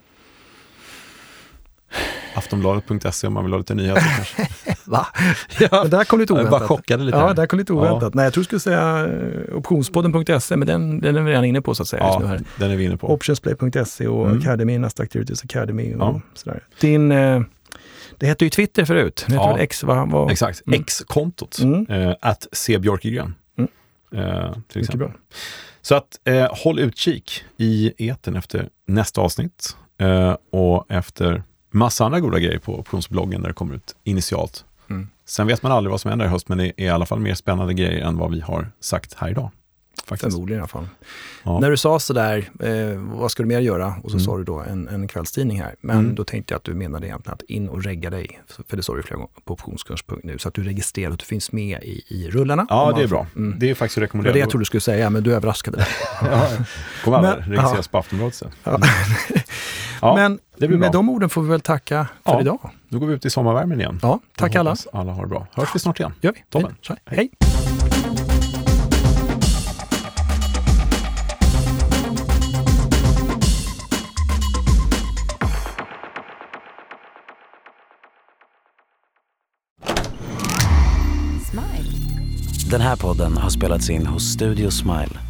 Aftonbladet.se 2.36 3.26
om 3.26 3.32
man 3.34 3.44
vill 3.44 3.52
ha 3.52 3.58
lite 3.58 3.74
nyheter 3.74 4.02
kanske. 4.16 4.48
Va? 4.84 5.06
Ja. 5.60 5.68
Men 5.82 5.90
där 5.90 6.04
kom 6.04 6.20
lite 6.20 6.32
oväntat. 6.32 6.52
Jag 6.52 6.60
bara 6.60 6.68
chockade 6.68 7.04
lite. 7.04 7.18
Ja, 7.18 7.32
där 7.32 7.46
kom 7.46 7.58
lite 7.58 7.72
oväntat. 7.72 8.02
Ja. 8.02 8.10
Nej, 8.14 8.24
jag 8.24 8.32
tror 8.32 8.40
du 8.40 8.44
skulle 8.44 8.60
säga 8.60 9.06
eh, 9.06 9.56
optionspodden.se, 9.56 10.56
men 10.56 10.68
den, 10.68 11.00
den 11.00 11.16
är 11.16 11.20
vi 11.20 11.30
redan 11.30 11.44
inne 11.44 11.60
på 11.60 11.74
så 11.74 11.82
att 11.82 11.88
säga. 11.88 12.02
Ja, 12.02 12.26
här. 12.26 12.40
den 12.58 12.70
är 12.70 12.76
vi 12.76 12.84
inne 12.84 12.96
på. 12.96 13.12
Optionsplay.se 13.12 14.06
och 14.06 14.26
mm. 14.26 14.38
Academy, 14.38 14.78
Nasdaq 14.78 15.06
Activities 15.06 15.44
Academy 15.44 15.94
och 15.94 16.00
ja. 16.00 16.20
sådär. 16.34 16.62
Din, 16.80 17.12
eh, 17.12 17.40
det 18.18 18.26
hette 18.26 18.44
ju 18.44 18.50
Twitter 18.50 18.84
förut. 18.84 19.24
Det 19.28 19.34
ja. 19.34 19.58
X, 19.58 19.82
vad, 19.82 20.10
vad? 20.10 20.30
Exakt, 20.30 20.62
mm. 20.66 20.80
X-kontot. 20.80 21.58
Mm. 21.58 21.90
Uh, 21.90 22.14
att 22.20 22.46
C. 22.52 22.78
Björkegren. 22.78 23.34
Mm. 23.58 23.70
Uh, 24.14 24.56
till 24.68 24.80
exempel. 24.80 25.08
Så 25.82 25.94
att 25.94 26.20
uh, 26.28 26.46
håll 26.50 26.78
utkik 26.78 27.44
i 27.56 27.92
eten 28.08 28.36
efter 28.36 28.68
nästa 28.86 29.20
avsnitt 29.20 29.76
och 30.50 30.86
efter 30.88 31.42
massa 31.76 32.04
andra 32.04 32.20
goda 32.20 32.38
grejer 32.38 32.58
på 32.58 32.78
optionsbloggen 32.78 33.42
där 33.42 33.48
det 33.48 33.54
kommer 33.54 33.74
ut 33.74 33.96
initialt. 34.04 34.64
Mm. 34.90 35.08
Sen 35.24 35.46
vet 35.46 35.62
man 35.62 35.72
aldrig 35.72 35.90
vad 35.90 36.00
som 36.00 36.08
händer 36.08 36.26
i 36.26 36.28
höst, 36.28 36.48
men 36.48 36.58
det 36.58 36.66
är 36.76 36.84
i 36.84 36.88
alla 36.88 37.06
fall 37.06 37.20
mer 37.20 37.34
spännande 37.34 37.74
grejer 37.74 38.06
än 38.06 38.18
vad 38.18 38.30
vi 38.30 38.40
har 38.40 38.70
sagt 38.80 39.14
här 39.14 39.28
idag. 39.28 39.50
Faktiskt. 40.08 40.32
Förmodligen 40.32 40.58
i 40.58 40.60
alla 40.60 40.68
fall. 40.68 40.88
Ja. 41.42 41.60
När 41.60 41.70
du 41.70 41.76
sa 41.76 41.98
sådär, 41.98 42.50
eh, 42.60 42.98
vad 42.98 43.30
ska 43.30 43.42
du 43.42 43.46
mer 43.48 43.60
göra? 43.60 43.94
Och 44.02 44.10
så 44.10 44.16
mm. 44.16 44.24
sa 44.24 44.36
du 44.38 44.44
då 44.44 44.58
en, 44.58 44.88
en 44.88 45.08
kvällstidning 45.08 45.60
här. 45.60 45.74
Men 45.80 45.98
mm. 45.98 46.14
då 46.14 46.24
tänkte 46.24 46.54
jag 46.54 46.58
att 46.58 46.64
du 46.64 46.74
menade 46.74 47.06
egentligen 47.06 47.34
att 47.34 47.42
in 47.42 47.68
och 47.68 47.84
regga 47.84 48.10
dig. 48.10 48.40
För 48.68 48.76
det 48.76 48.82
står 48.82 48.96
ju 48.96 49.02
flera 49.02 49.16
gånger 49.16 49.30
på 49.44 49.54
optionskurs.nu. 49.54 50.38
Så 50.38 50.48
att 50.48 50.54
du 50.54 50.62
registrerar 50.62 51.12
att 51.12 51.18
du 51.18 51.24
finns 51.24 51.52
med 51.52 51.82
i, 51.82 52.04
i 52.08 52.30
rullarna. 52.30 52.66
Ja, 52.68 52.92
det 52.96 53.02
är 53.02 53.08
bra. 53.08 53.26
Mm. 53.36 53.58
Det 53.58 53.70
är 53.70 53.74
faktiskt 53.74 53.98
rekommenderat. 53.98 54.34
Det 54.34 54.38
var 54.38 54.40
det 54.40 54.40
jag 54.40 54.50
trodde 54.50 54.62
du 54.62 54.66
skulle 54.66 54.80
säga, 54.80 55.10
men 55.10 55.22
du 55.22 55.34
överraskade 55.34 55.76
mig. 55.76 55.86
ja, 56.22 56.48
kommer 57.04 57.18
aldrig 57.18 57.34
registreras 57.34 57.86
ja. 57.86 57.90
på 57.90 57.98
Aftonbladet 57.98 58.34
sen. 58.34 58.50
Ja. 58.64 58.80
ja, 60.00 60.14
men 60.16 60.40
med 60.80 60.92
de 60.92 61.08
orden 61.08 61.28
får 61.28 61.42
vi 61.42 61.48
väl 61.48 61.60
tacka 61.60 62.06
för 62.24 62.32
ja. 62.32 62.40
idag. 62.40 62.70
Då 62.88 62.98
går 62.98 63.06
vi 63.06 63.14
ut 63.14 63.24
i 63.24 63.30
sommarvärmen 63.30 63.80
igen. 63.80 63.98
Ja, 64.02 64.20
tack 64.36 64.54
alla. 64.54 64.76
alla 64.92 65.12
har 65.12 65.22
det 65.22 65.28
bra. 65.28 65.46
Hörs 65.52 65.68
vi 65.74 65.78
snart 65.78 66.00
igen. 66.00 66.12
gör 66.20 66.32
vi. 66.32 66.44
Toppen. 66.48 66.74
Hej. 66.88 66.98
Hej. 67.04 67.55
Den 82.70 82.80
här 82.80 82.96
podden 82.96 83.36
har 83.36 83.50
spelats 83.50 83.90
in 83.90 84.06
hos 84.06 84.22
Studio 84.22 84.70
Smile. 84.70 85.25